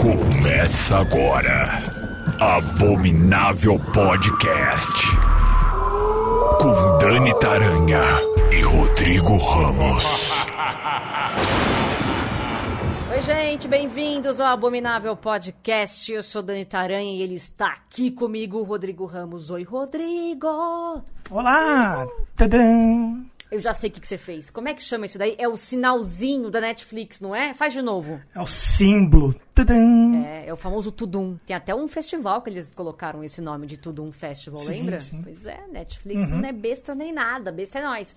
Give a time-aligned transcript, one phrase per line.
[0.00, 1.68] Começa agora.
[2.40, 5.06] Abominável Podcast.
[6.58, 8.02] Com Dani Taranha
[8.50, 10.04] e Rodrigo Ramos.
[13.12, 16.12] Oi, gente, bem-vindos ao Abominável Podcast.
[16.12, 19.50] Eu sou Dani Taranha e ele está aqui comigo, Rodrigo Ramos.
[19.50, 21.02] Oi, Rodrigo!
[21.30, 22.06] Olá!
[22.34, 23.29] Tadã!
[23.50, 24.48] Eu já sei o que, que você fez.
[24.48, 25.34] Como é que chama isso daí?
[25.36, 27.52] É o sinalzinho da Netflix, não é?
[27.52, 28.20] Faz de novo.
[28.32, 29.34] É o símbolo.
[29.52, 29.74] Tadã!
[30.24, 31.36] É, é o famoso Tudum.
[31.44, 35.00] Tem até um festival que eles colocaram esse nome de Tudum Festival, Sim, lembra?
[35.00, 35.20] sim.
[35.22, 38.16] Pois é, Netflix não é besta nem nada, besta é nós.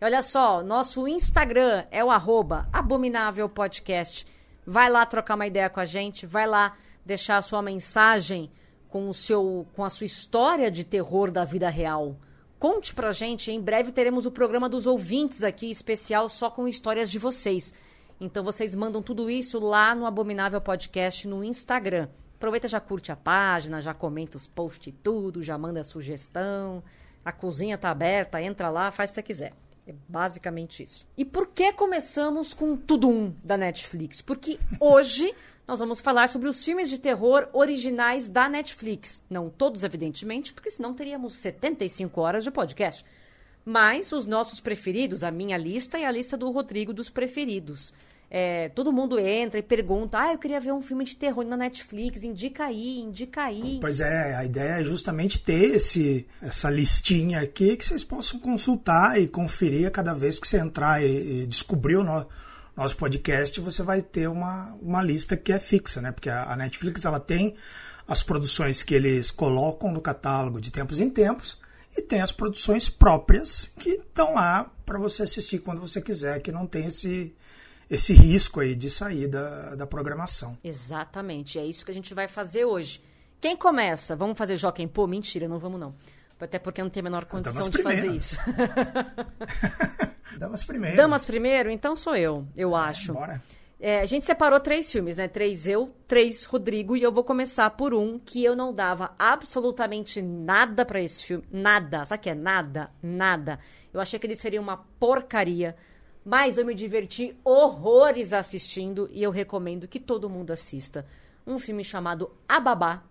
[0.00, 4.26] E olha só, nosso Instagram é o arroba Abominável Podcast.
[4.66, 8.50] Vai lá trocar uma ideia com a gente, vai lá deixar a sua mensagem
[8.88, 12.16] com o seu com a sua história de terror da vida real.
[12.60, 17.10] Conte pra gente, em breve teremos o programa dos ouvintes aqui, especial só com histórias
[17.10, 17.72] de vocês.
[18.20, 22.10] Então vocês mandam tudo isso lá no Abominável Podcast no Instagram.
[22.36, 26.84] Aproveita, já curte a página, já comenta os posts e tudo, já manda sugestão.
[27.24, 29.52] A cozinha tá aberta, entra lá, faz o que você quiser.
[29.90, 31.04] É basicamente isso.
[31.18, 34.22] E por que começamos com tudo um da Netflix?
[34.22, 35.34] Porque hoje
[35.66, 39.20] nós vamos falar sobre os filmes de terror originais da Netflix.
[39.28, 43.04] Não todos, evidentemente, porque senão teríamos 75 horas de podcast.
[43.64, 47.92] Mas os nossos preferidos, a minha lista e a lista do Rodrigo dos preferidos.
[48.32, 51.56] É, todo mundo entra e pergunta: Ah, eu queria ver um filme de terror na
[51.56, 53.78] Netflix, indica aí, indica aí.
[53.80, 59.20] Pois é, a ideia é justamente ter esse, essa listinha aqui que vocês possam consultar
[59.20, 62.26] e conferir a cada vez que você entrar e, e descobrir o no-
[62.76, 66.12] nosso podcast, você vai ter uma, uma lista que é fixa, né?
[66.12, 67.56] Porque a, a Netflix ela tem
[68.06, 71.58] as produções que eles colocam no catálogo de tempos em tempos
[71.96, 76.52] e tem as produções próprias que estão lá para você assistir quando você quiser, que
[76.52, 77.34] não tem esse,
[77.90, 80.56] esse risco aí de sair da, da programação.
[80.62, 83.02] Exatamente, é isso que a gente vai fazer hoje.
[83.40, 84.14] Quem começa?
[84.14, 85.06] Vamos fazer Joaquim Pô?
[85.06, 85.94] Mentira, não vamos não.
[86.38, 88.36] Até porque não tenho a menor condição Damas de fazer isso.
[90.38, 90.96] Damas primeiro.
[90.96, 91.70] Damas primeiro?
[91.70, 93.12] Então sou eu, eu acho.
[93.12, 93.42] Bora.
[93.82, 95.26] É, a gente separou três filmes, né?
[95.26, 100.20] Três eu, três Rodrigo, e eu vou começar por um que eu não dava absolutamente
[100.20, 101.44] nada pra esse filme.
[101.50, 102.04] Nada.
[102.04, 102.90] Sabe o que é nada?
[103.02, 103.58] Nada.
[103.92, 105.74] Eu achei que ele seria uma porcaria,
[106.24, 111.06] mas eu me diverti horrores assistindo e eu recomendo que todo mundo assista.
[111.46, 113.02] Um filme chamado A Babá,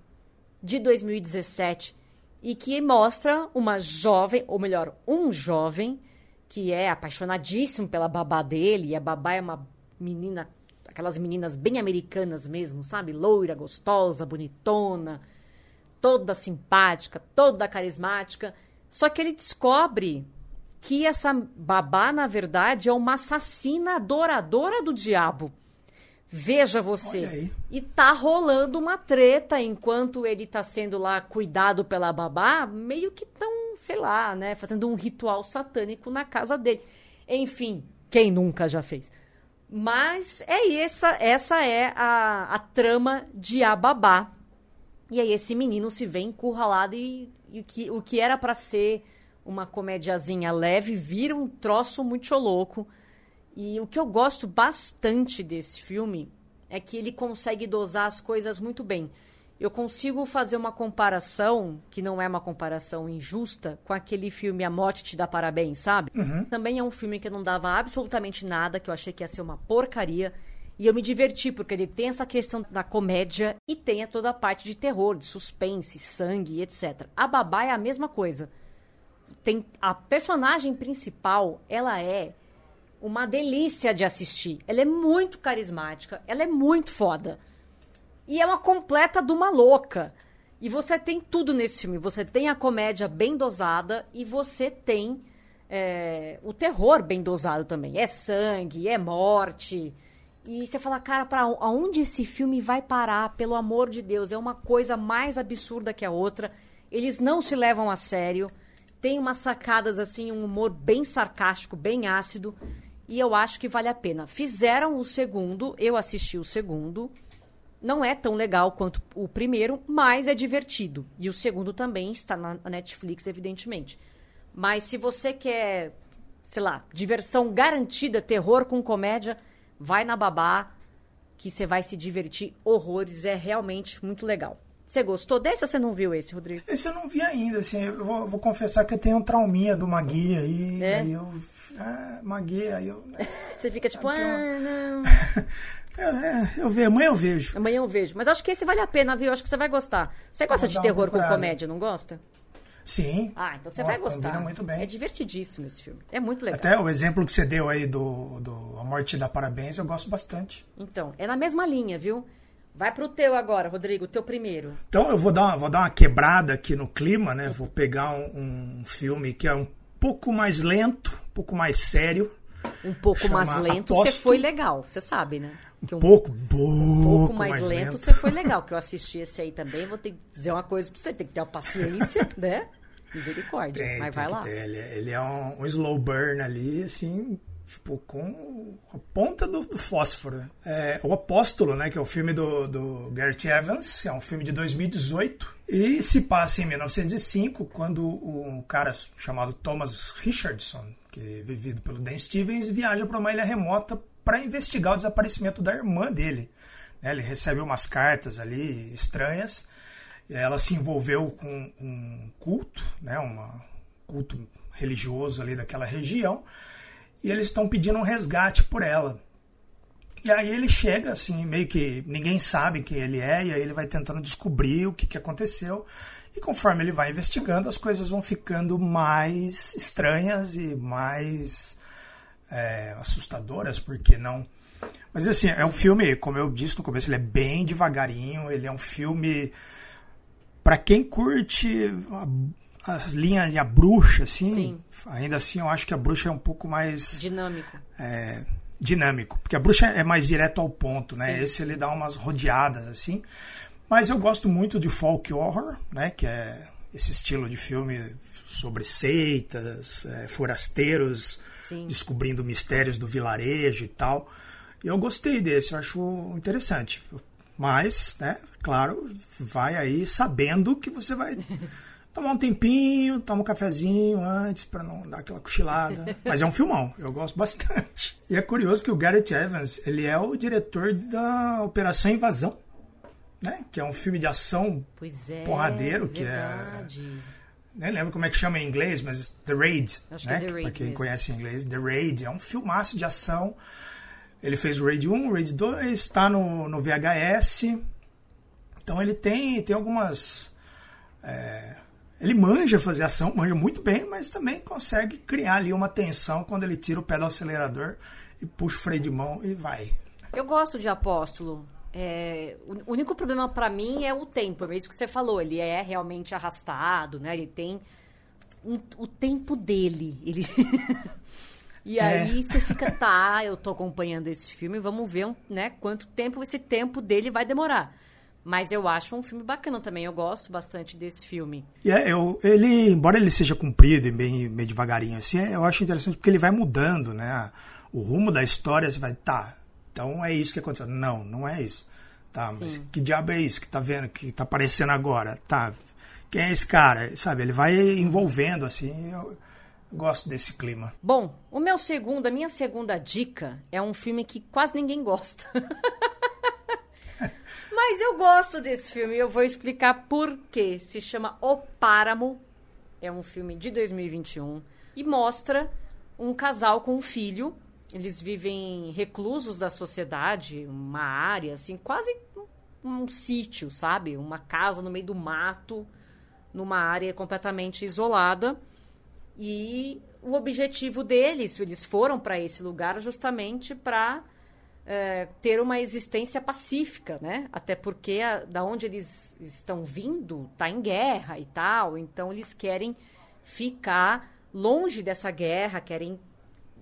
[0.62, 1.96] de 2017,
[2.42, 6.00] e que mostra uma jovem, ou melhor, um jovem,
[6.48, 9.68] que é apaixonadíssimo pela babá dele, e a babá é uma
[10.00, 10.50] menina,
[10.88, 13.12] aquelas meninas bem americanas mesmo, sabe?
[13.12, 15.22] Loira, gostosa, bonitona,
[16.02, 18.54] toda simpática, toda carismática.
[18.90, 20.26] Só que ele descobre
[20.82, 25.52] que essa babá, na verdade, é uma assassina adoradora do diabo.
[26.32, 27.52] Veja você.
[27.72, 33.26] E tá rolando uma treta enquanto ele tá sendo lá cuidado pela babá, meio que
[33.26, 36.82] tão, sei lá, né, fazendo um ritual satânico na casa dele.
[37.28, 39.12] Enfim, quem nunca já fez?
[39.70, 44.32] Mas é essa, essa é a, a trama de A Babá.
[45.12, 48.54] E aí esse menino se vê encurralado e, e o, que, o que era pra
[48.54, 49.04] ser
[49.50, 52.88] uma comediazinha leve vira um troço muito louco.
[53.56, 56.32] E o que eu gosto bastante desse filme
[56.70, 59.10] é que ele consegue dosar as coisas muito bem.
[59.60, 64.70] Eu consigo fazer uma comparação, que não é uma comparação injusta, com aquele filme A
[64.70, 66.12] Morte Te Dá Parabéns, sabe?
[66.46, 69.28] Também é um filme que eu não dava absolutamente nada, que eu achei que ia
[69.28, 70.32] ser uma porcaria.
[70.78, 74.34] E eu me diverti, porque ele tem essa questão da comédia e tem toda a
[74.34, 77.08] parte de terror, de suspense, sangue, etc.
[77.18, 78.50] A Babá é a mesma coisa.
[79.44, 82.34] Tem a personagem principal, ela é
[83.02, 84.60] uma delícia de assistir.
[84.68, 87.40] Ela é muito carismática, ela é muito foda.
[88.28, 90.14] E é uma completa de uma louca.
[90.62, 91.98] E você tem tudo nesse filme.
[91.98, 95.24] Você tem a comédia bem dosada e você tem
[95.70, 97.98] é, o terror bem dosado também.
[97.98, 99.94] É sangue, é morte.
[100.46, 103.36] E você fala, cara, para aonde esse filme vai parar?
[103.36, 106.52] Pelo amor de Deus, é uma coisa mais absurda que a outra.
[106.92, 108.50] Eles não se levam a sério.
[109.02, 112.56] Tem umas sacadas assim, um humor bem sarcástico, bem ácido.
[113.08, 114.28] E eu acho que vale a pena.
[114.28, 117.10] Fizeram o segundo, eu assisti o segundo.
[117.82, 121.06] Não é tão legal quanto o primeiro, mas é divertido.
[121.18, 123.98] E o segundo também está na Netflix, evidentemente.
[124.54, 125.96] Mas se você quer,
[126.44, 129.38] sei lá, diversão garantida, terror com comédia,
[129.80, 130.74] vai na Babá,
[131.38, 133.24] que você vai se divertir horrores.
[133.24, 134.60] É realmente muito legal.
[134.90, 136.64] Você gostou desse ou você não viu esse, Rodrigo?
[136.68, 139.78] Esse eu não vi ainda, assim, eu vou, vou confessar que eu tenho um trauminha
[139.78, 140.96] do Magui aí, É?
[141.02, 141.32] aí eu,
[141.78, 143.04] ah, Magui, aí eu.
[143.56, 145.04] Você fica tipo, tenho- ah, não.
[145.96, 147.58] É, é, eu vejo, amanhã eu vejo.
[147.58, 148.16] Amanhã eu vejo.
[148.16, 149.34] Mas acho que esse vale a pena, viu?
[149.34, 150.16] Acho que você vai gostar.
[150.32, 152.20] Você gosta de terror com comédia, não gosta?
[152.86, 153.34] Sim.
[153.36, 154.40] Ah, então você Ó, vai gostar.
[154.40, 154.82] muito bem.
[154.82, 156.00] É divertidíssimo esse filme.
[156.12, 156.58] É muito legal.
[156.58, 160.10] Até o exemplo que você deu aí do, do A Morte dá Parabéns, eu gosto
[160.10, 160.66] bastante.
[160.78, 162.26] Então, é na mesma linha, viu?
[162.76, 164.78] Vai pro teu agora, Rodrigo, o teu primeiro.
[164.88, 167.50] Então eu vou dar uma, vou dar uma quebrada aqui no clima, né?
[167.50, 169.68] Vou pegar um, um filme que é um
[170.00, 172.32] pouco mais lento, um pouco mais sério.
[172.84, 175.52] Um pouco mais lento, você foi legal, você sabe, né?
[175.88, 177.98] Que um Pouco, pouco pouco mais, lento, lento.
[177.98, 178.64] você foi legal.
[178.64, 179.86] Que eu assisti esse aí também.
[179.86, 182.68] Vou ter que dizer uma coisa pra você: tem que ter uma paciência, né?
[183.16, 183.84] Misericórdia.
[183.86, 184.42] Tem, Mas tem vai lá.
[184.42, 184.64] ter.
[184.66, 187.40] Ele, é- ele é um, um slow burn ali, assim,
[187.70, 190.50] tipo, com a ponta do, do fósforo.
[190.66, 194.44] É, o Apóstolo, né, que é o filme do, do Garrett Evans, é um filme
[194.44, 201.42] de 2018, e se passa em 1905, quando um cara chamado Thomas Richardson, que é
[201.44, 206.12] vivido pelo Dan Stevens, viaja para uma ilha remota para investigar o desaparecimento da irmã
[206.12, 206.50] dele.
[207.02, 207.12] né?
[207.12, 209.68] Ele recebe umas cartas ali estranhas,
[210.28, 213.62] ela se envolveu com um culto, né, um
[214.08, 216.44] culto religioso ali daquela região,
[217.24, 219.20] e eles estão pedindo um resgate por ela.
[220.24, 223.74] E aí ele chega, assim, meio que ninguém sabe quem ele é, e aí ele
[223.74, 225.86] vai tentando descobrir o que, que aconteceu.
[226.36, 231.78] E conforme ele vai investigando, as coisas vão ficando mais estranhas e mais
[232.52, 234.46] é, assustadoras, por que não?
[235.14, 238.68] Mas assim, é um filme, como eu disse no começo, ele é bem devagarinho, ele
[238.68, 239.52] é um filme
[240.64, 241.92] para quem curte
[242.86, 244.80] as linhas de a bruxa, assim, Sim.
[245.06, 247.78] ainda assim eu acho que a bruxa é um pouco mais Dinâmico.
[247.98, 248.44] é,
[248.80, 251.38] dinâmico, porque a bruxa é mais direto ao ponto, né?
[251.38, 251.44] Sim.
[251.44, 253.22] Esse ele dá umas rodeadas assim.
[253.90, 256.12] Mas eu gosto muito de folk horror, né?
[256.12, 258.16] Que é esse estilo de filme
[258.46, 261.86] sobre seitas, é, forasteiros Sim.
[261.88, 264.32] descobrindo mistérios do vilarejo e tal.
[264.84, 267.04] E eu gostei desse, eu acho interessante.
[267.58, 271.38] Mas, né, claro, vai aí sabendo que você vai
[272.14, 276.16] tomar um tempinho, toma um cafezinho antes para não dar aquela cochilada.
[276.26, 278.18] Mas é um filmão, eu gosto bastante.
[278.30, 282.58] E é curioso que o Garrett Evans, ele é o diretor da Operação Invasão,
[283.42, 283.64] né?
[283.72, 285.44] Que é um filme de ação, Pois é.
[285.46, 287.22] Porradeiro, que é- verdade.
[287.76, 290.38] nem lembro como é que chama em inglês, mas The Raid, Acho que né?
[290.38, 290.98] é The Pra Raid quem mesmo.
[290.98, 293.56] conhece em inglês, The Raid é um filmaço de ação.
[294.42, 297.78] Ele fez o Raid 1, o Raid 2, está no, no VHS.
[298.82, 300.52] Então ele tem, tem algumas.
[301.24, 301.76] é,
[302.20, 306.64] ele manja fazer ação, manja muito bem, mas também consegue criar ali uma tensão quando
[306.64, 307.96] ele tira o pé do acelerador
[308.42, 309.92] e puxa o freio de mão e vai.
[310.34, 311.66] Eu gosto de Apóstolo.
[311.94, 314.64] É, o único problema pra mim é o tempo.
[314.66, 315.42] É isso que você falou.
[315.42, 317.34] Ele é realmente arrastado, né?
[317.34, 317.80] Ele tem
[318.64, 320.20] um- o tempo dele.
[320.24, 320.46] Ele...
[321.86, 322.04] e É.
[322.22, 326.60] aí você fica, tá, eu tô acompanhando esse filme, vamos ver, né, quanto tempo esse
[326.60, 327.96] tempo dele vai demorar.
[328.44, 330.06] Mas eu acho um filme bacana também.
[330.06, 331.66] Eu gosto bastante desse filme.
[331.84, 335.84] E é, eu, ele, embora ele seja comprido e bem, meio devagarinho assim, eu acho
[335.84, 337.52] interessante porque ele vai mudando, né?
[337.92, 339.58] O rumo da história, você vai, tá,
[339.92, 340.88] então é isso que aconteceu.
[340.88, 341.88] Não, não é isso.
[342.32, 342.88] Tá, mas Sim.
[342.92, 345.40] que diabo é isso que tá vendo, que tá aparecendo agora?
[345.48, 345.74] Tá,
[346.30, 347.16] quem é esse cara?
[347.18, 349.36] Sabe, ele vai envolvendo, assim, eu
[349.92, 350.94] gosto desse clima.
[351.02, 355.48] Bom, o meu segundo, a minha segunda dica é um filme que quase ninguém gosta.
[357.72, 360.80] Mas eu gosto desse filme e eu vou explicar por quê.
[360.80, 362.42] Se chama O Páramo.
[363.02, 364.62] É um filme de 2021
[364.96, 365.72] e mostra
[366.18, 367.56] um casal com um filho.
[367.94, 372.46] Eles vivem reclusos da sociedade, uma área assim, quase um,
[372.84, 374.18] um sítio, sabe?
[374.18, 375.88] Uma casa no meio do mato,
[376.54, 378.60] numa área completamente isolada.
[379.38, 384.24] E o objetivo deles, eles foram para esse lugar justamente para
[385.42, 387.48] ter uma existência pacífica, né?
[387.52, 392.54] Até porque a, da onde eles estão vindo está em guerra e tal, então eles
[392.56, 392.96] querem
[393.44, 396.20] ficar longe dessa guerra, querem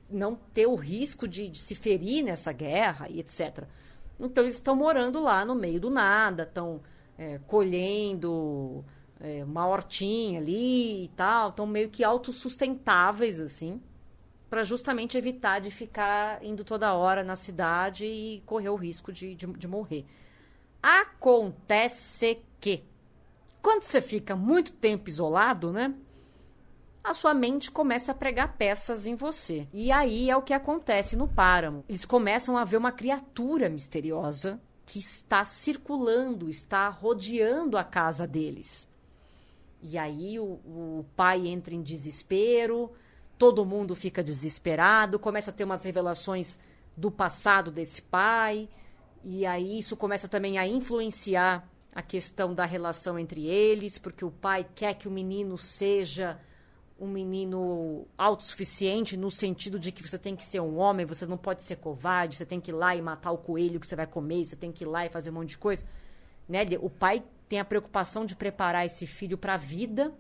[0.10, 3.66] não ter o risco de, de se ferir nessa guerra e etc.
[4.20, 6.82] Então eles estão morando lá no meio do nada, estão
[7.18, 8.84] é, colhendo
[9.20, 13.82] é, uma hortinha ali e tal, estão meio que autossustentáveis, assim,
[14.50, 19.36] para justamente evitar de ficar indo toda hora na cidade e correr o risco de,
[19.36, 20.06] de, de morrer.
[20.82, 22.84] Acontece que,
[23.62, 25.94] quando você fica muito tempo isolado, né?
[27.04, 29.68] A sua mente começa a pregar peças em você.
[29.74, 31.84] E aí é o que acontece no páramo.
[31.88, 38.90] Eles começam a ver uma criatura misteriosa que está circulando, está rodeando a casa deles.
[39.82, 42.92] E aí o, o pai entra em desespero,
[43.38, 46.60] todo mundo fica desesperado, começa a ter umas revelações
[46.96, 48.68] do passado desse pai,
[49.24, 54.32] e aí isso começa também a influenciar a questão da relação entre eles, porque o
[54.32, 56.40] pai quer que o menino seja
[57.00, 61.38] um menino autossuficiente no sentido de que você tem que ser um homem, você não
[61.38, 64.08] pode ser covarde, você tem que ir lá e matar o coelho que você vai
[64.08, 65.86] comer, você tem que ir lá e fazer um monte de coisa.
[66.50, 66.62] Né?
[66.82, 70.14] O pai tem a preocupação de preparar esse filho para a vida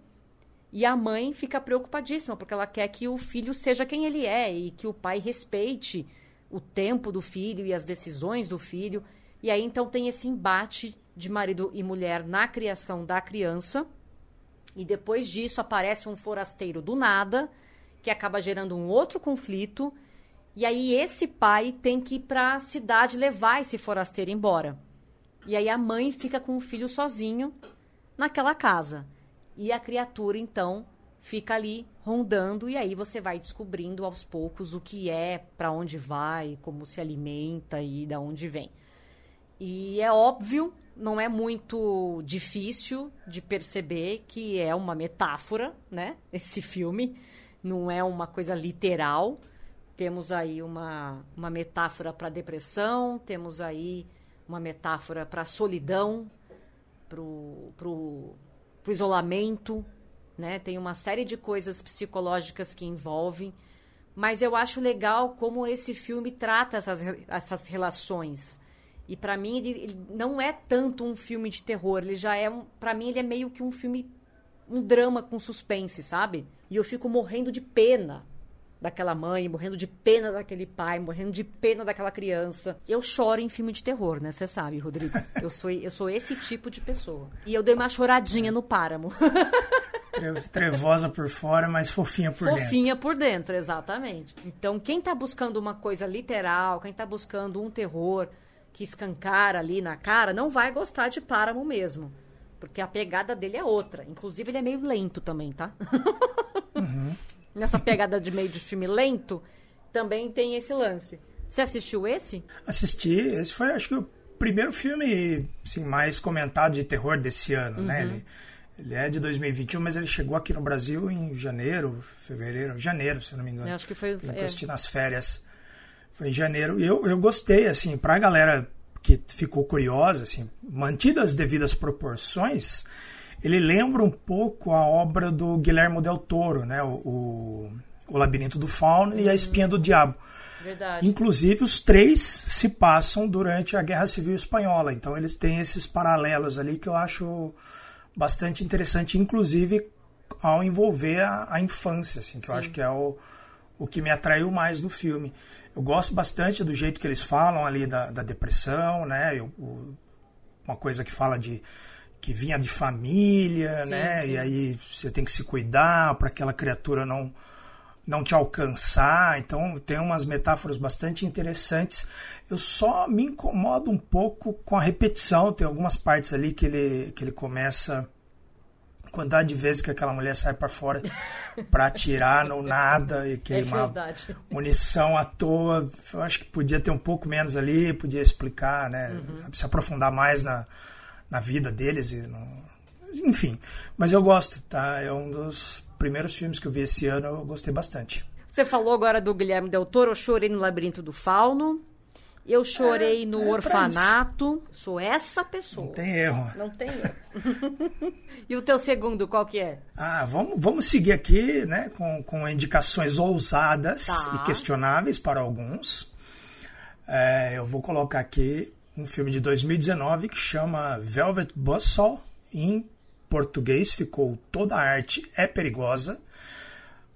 [0.71, 4.53] e a mãe fica preocupadíssima porque ela quer que o filho seja quem ele é
[4.53, 6.05] e que o pai respeite
[6.49, 9.03] o tempo do filho e as decisões do filho.
[9.41, 13.87] E aí então tem esse embate de marido e mulher na criação da criança.
[14.75, 17.49] E depois disso aparece um forasteiro do nada,
[18.01, 19.93] que acaba gerando um outro conflito.
[20.55, 24.77] E aí esse pai tem que ir para a cidade levar esse forasteiro embora.
[25.45, 27.53] E aí a mãe fica com o filho sozinho
[28.17, 29.05] naquela casa.
[29.57, 30.85] E a criatura então
[31.19, 35.97] fica ali rondando e aí você vai descobrindo aos poucos o que é, para onde
[35.97, 38.71] vai, como se alimenta e da onde vem.
[39.59, 46.15] E é óbvio, não é muito difícil de perceber que é uma metáfora, né?
[46.31, 47.19] Esse filme
[47.61, 49.39] não é uma coisa literal.
[49.95, 54.05] Temos aí uma, uma metáfora para depressão, temos aí
[54.47, 56.29] uma metáfora para solidão,
[57.09, 57.19] para
[58.91, 59.85] isolamento,
[60.37, 60.59] né?
[60.59, 63.53] Tem uma série de coisas psicológicas que envolvem,
[64.15, 68.59] mas eu acho legal como esse filme trata essas, essas relações.
[69.07, 72.49] E para mim ele, ele, não é tanto um filme de terror, ele já é
[72.49, 74.09] um, para mim ele é meio que um filme
[74.69, 76.45] um drama com suspense, sabe?
[76.69, 78.25] E eu fico morrendo de pena
[78.81, 82.77] daquela mãe, morrendo de pena daquele pai, morrendo de pena daquela criança.
[82.87, 84.31] Eu choro em filme de terror, né?
[84.31, 85.17] Você sabe, Rodrigo.
[85.41, 87.29] Eu sou, eu sou esse tipo de pessoa.
[87.45, 89.13] E eu dei uma choradinha no páramo.
[90.51, 92.65] Trevosa por fora, mas fofinha por fofinha dentro.
[92.65, 94.35] Fofinha por dentro, exatamente.
[94.45, 98.27] Então, quem tá buscando uma coisa literal, quem tá buscando um terror
[98.73, 102.11] que escancara ali na cara, não vai gostar de Páramo mesmo.
[102.59, 104.03] Porque a pegada dele é outra.
[104.03, 105.71] Inclusive, ele é meio lento também, tá?
[106.75, 107.15] Uhum.
[107.57, 109.41] Nessa pegada de meio de filme lento,
[109.91, 111.19] também tem esse lance.
[111.47, 112.43] Você assistiu esse?
[112.65, 113.19] Assisti.
[113.19, 118.01] Esse foi, acho que, o primeiro filme assim, mais comentado de terror desse ano, né?
[118.01, 118.07] uhum.
[118.07, 118.15] né?
[118.15, 118.25] Ele
[118.79, 123.33] ele é de 2021, mas ele chegou aqui no Brasil em janeiro, fevereiro, janeiro, se
[123.33, 123.69] eu não me engano.
[123.69, 124.13] Eu acho que foi.
[124.13, 124.65] Eu é.
[124.67, 125.43] nas férias.
[126.13, 126.79] Foi em janeiro.
[126.79, 128.69] E eu, eu gostei, assim, pra galera
[129.01, 132.83] que ficou curiosa, assim, mantidas as devidas proporções,
[133.43, 136.81] ele lembra um pouco a obra do Guilherme Del Toro, né?
[136.81, 137.71] O, o,
[138.07, 140.15] o Labirinto do Fauno e a Espinha do Diabo.
[140.61, 141.07] Verdade.
[141.07, 144.91] Inclusive, os três se passam durante a Guerra Civil Espanhola.
[144.91, 147.53] Então, eles têm esses paralelos ali que eu acho
[148.15, 149.87] bastante interessante, inclusive
[150.41, 152.53] ao envolver a, a infância, assim, que Sim.
[152.53, 153.17] eu acho que é o,
[153.77, 155.33] o que me atraiu mais do filme.
[155.75, 159.37] Eu gosto bastante do jeito que eles falam ali da, da depressão, né?
[159.37, 159.95] Eu, o,
[160.67, 161.61] uma coisa que fala de
[162.19, 164.21] que vinha de família, sim, né?
[164.21, 164.31] Sim.
[164.31, 167.33] E aí você tem que se cuidar para aquela criatura não
[168.05, 169.37] não te alcançar.
[169.37, 172.07] Então tem umas metáforas bastante interessantes.
[172.49, 175.51] Eu só me incomodo um pouco com a repetição.
[175.51, 178.07] Tem algumas partes ali que ele, que ele começa
[179.17, 181.01] quantidade de vezes que aquela mulher sai para fora
[181.71, 185.89] para atirar no nada e queimar é munição à toa.
[186.13, 189.09] Eu acho que podia ter um pouco menos ali, podia explicar, né?
[189.09, 189.51] Uhum.
[189.53, 190.67] Se aprofundar mais na,
[191.29, 192.39] na vida deles e no...
[193.25, 193.59] enfim.
[193.97, 195.01] Mas eu gosto, tá?
[195.01, 198.25] É um dos primeiros filmes que eu vi esse ano, eu gostei bastante.
[198.47, 201.81] Você falou agora do Guilherme Del Toro, eu chorei no Labirinto do Fauno.
[202.47, 204.63] Eu chorei é, no é orfanato.
[204.71, 205.85] Sou essa pessoa.
[205.85, 206.51] Não tem erro.
[206.55, 208.13] Não tem erro.
[208.47, 209.79] e o teu segundo, qual que é?
[209.97, 211.91] Ah, vamos, vamos seguir aqui, né?
[211.97, 214.35] Com, com indicações ousadas tá.
[214.35, 216.13] e questionáveis para alguns.
[217.05, 222.21] É, eu vou colocar aqui um filme de 2019 que chama Velvet Buzzsaw.
[222.53, 222.85] Em
[223.29, 226.19] português ficou Toda a Arte é Perigosa.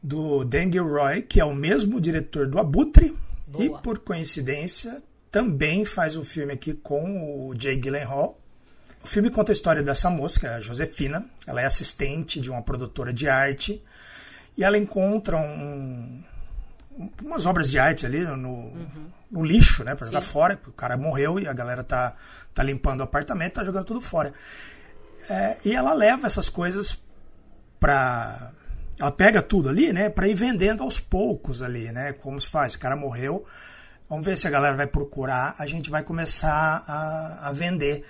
[0.04, 3.16] Do Dan Gilroy, que é o mesmo diretor do Abutre.
[3.48, 3.64] Boa.
[3.64, 8.40] E por coincidência também faz um filme aqui com o Jay Gyllenhaal.
[9.04, 11.26] O filme conta a história dessa moça, é a Josefina.
[11.48, 13.82] Ela é assistente de uma produtora de arte
[14.58, 16.22] e ela encontra um,
[17.24, 19.08] umas obras de arte ali no, uhum.
[19.32, 20.60] No lixo, né, para jogar fora.
[20.68, 22.16] O cara morreu e a galera tá,
[22.54, 24.34] tá limpando o apartamento, tá jogando tudo fora.
[25.30, 27.02] É, e ela leva essas coisas
[27.80, 28.52] para
[29.00, 32.14] ela pega tudo ali, né, para ir vendendo aos poucos ali, né?
[32.14, 32.76] Como se faz?
[32.76, 33.48] O cara morreu,
[34.12, 38.04] Vamos ver se a galera vai procurar, a gente vai começar a, a vender.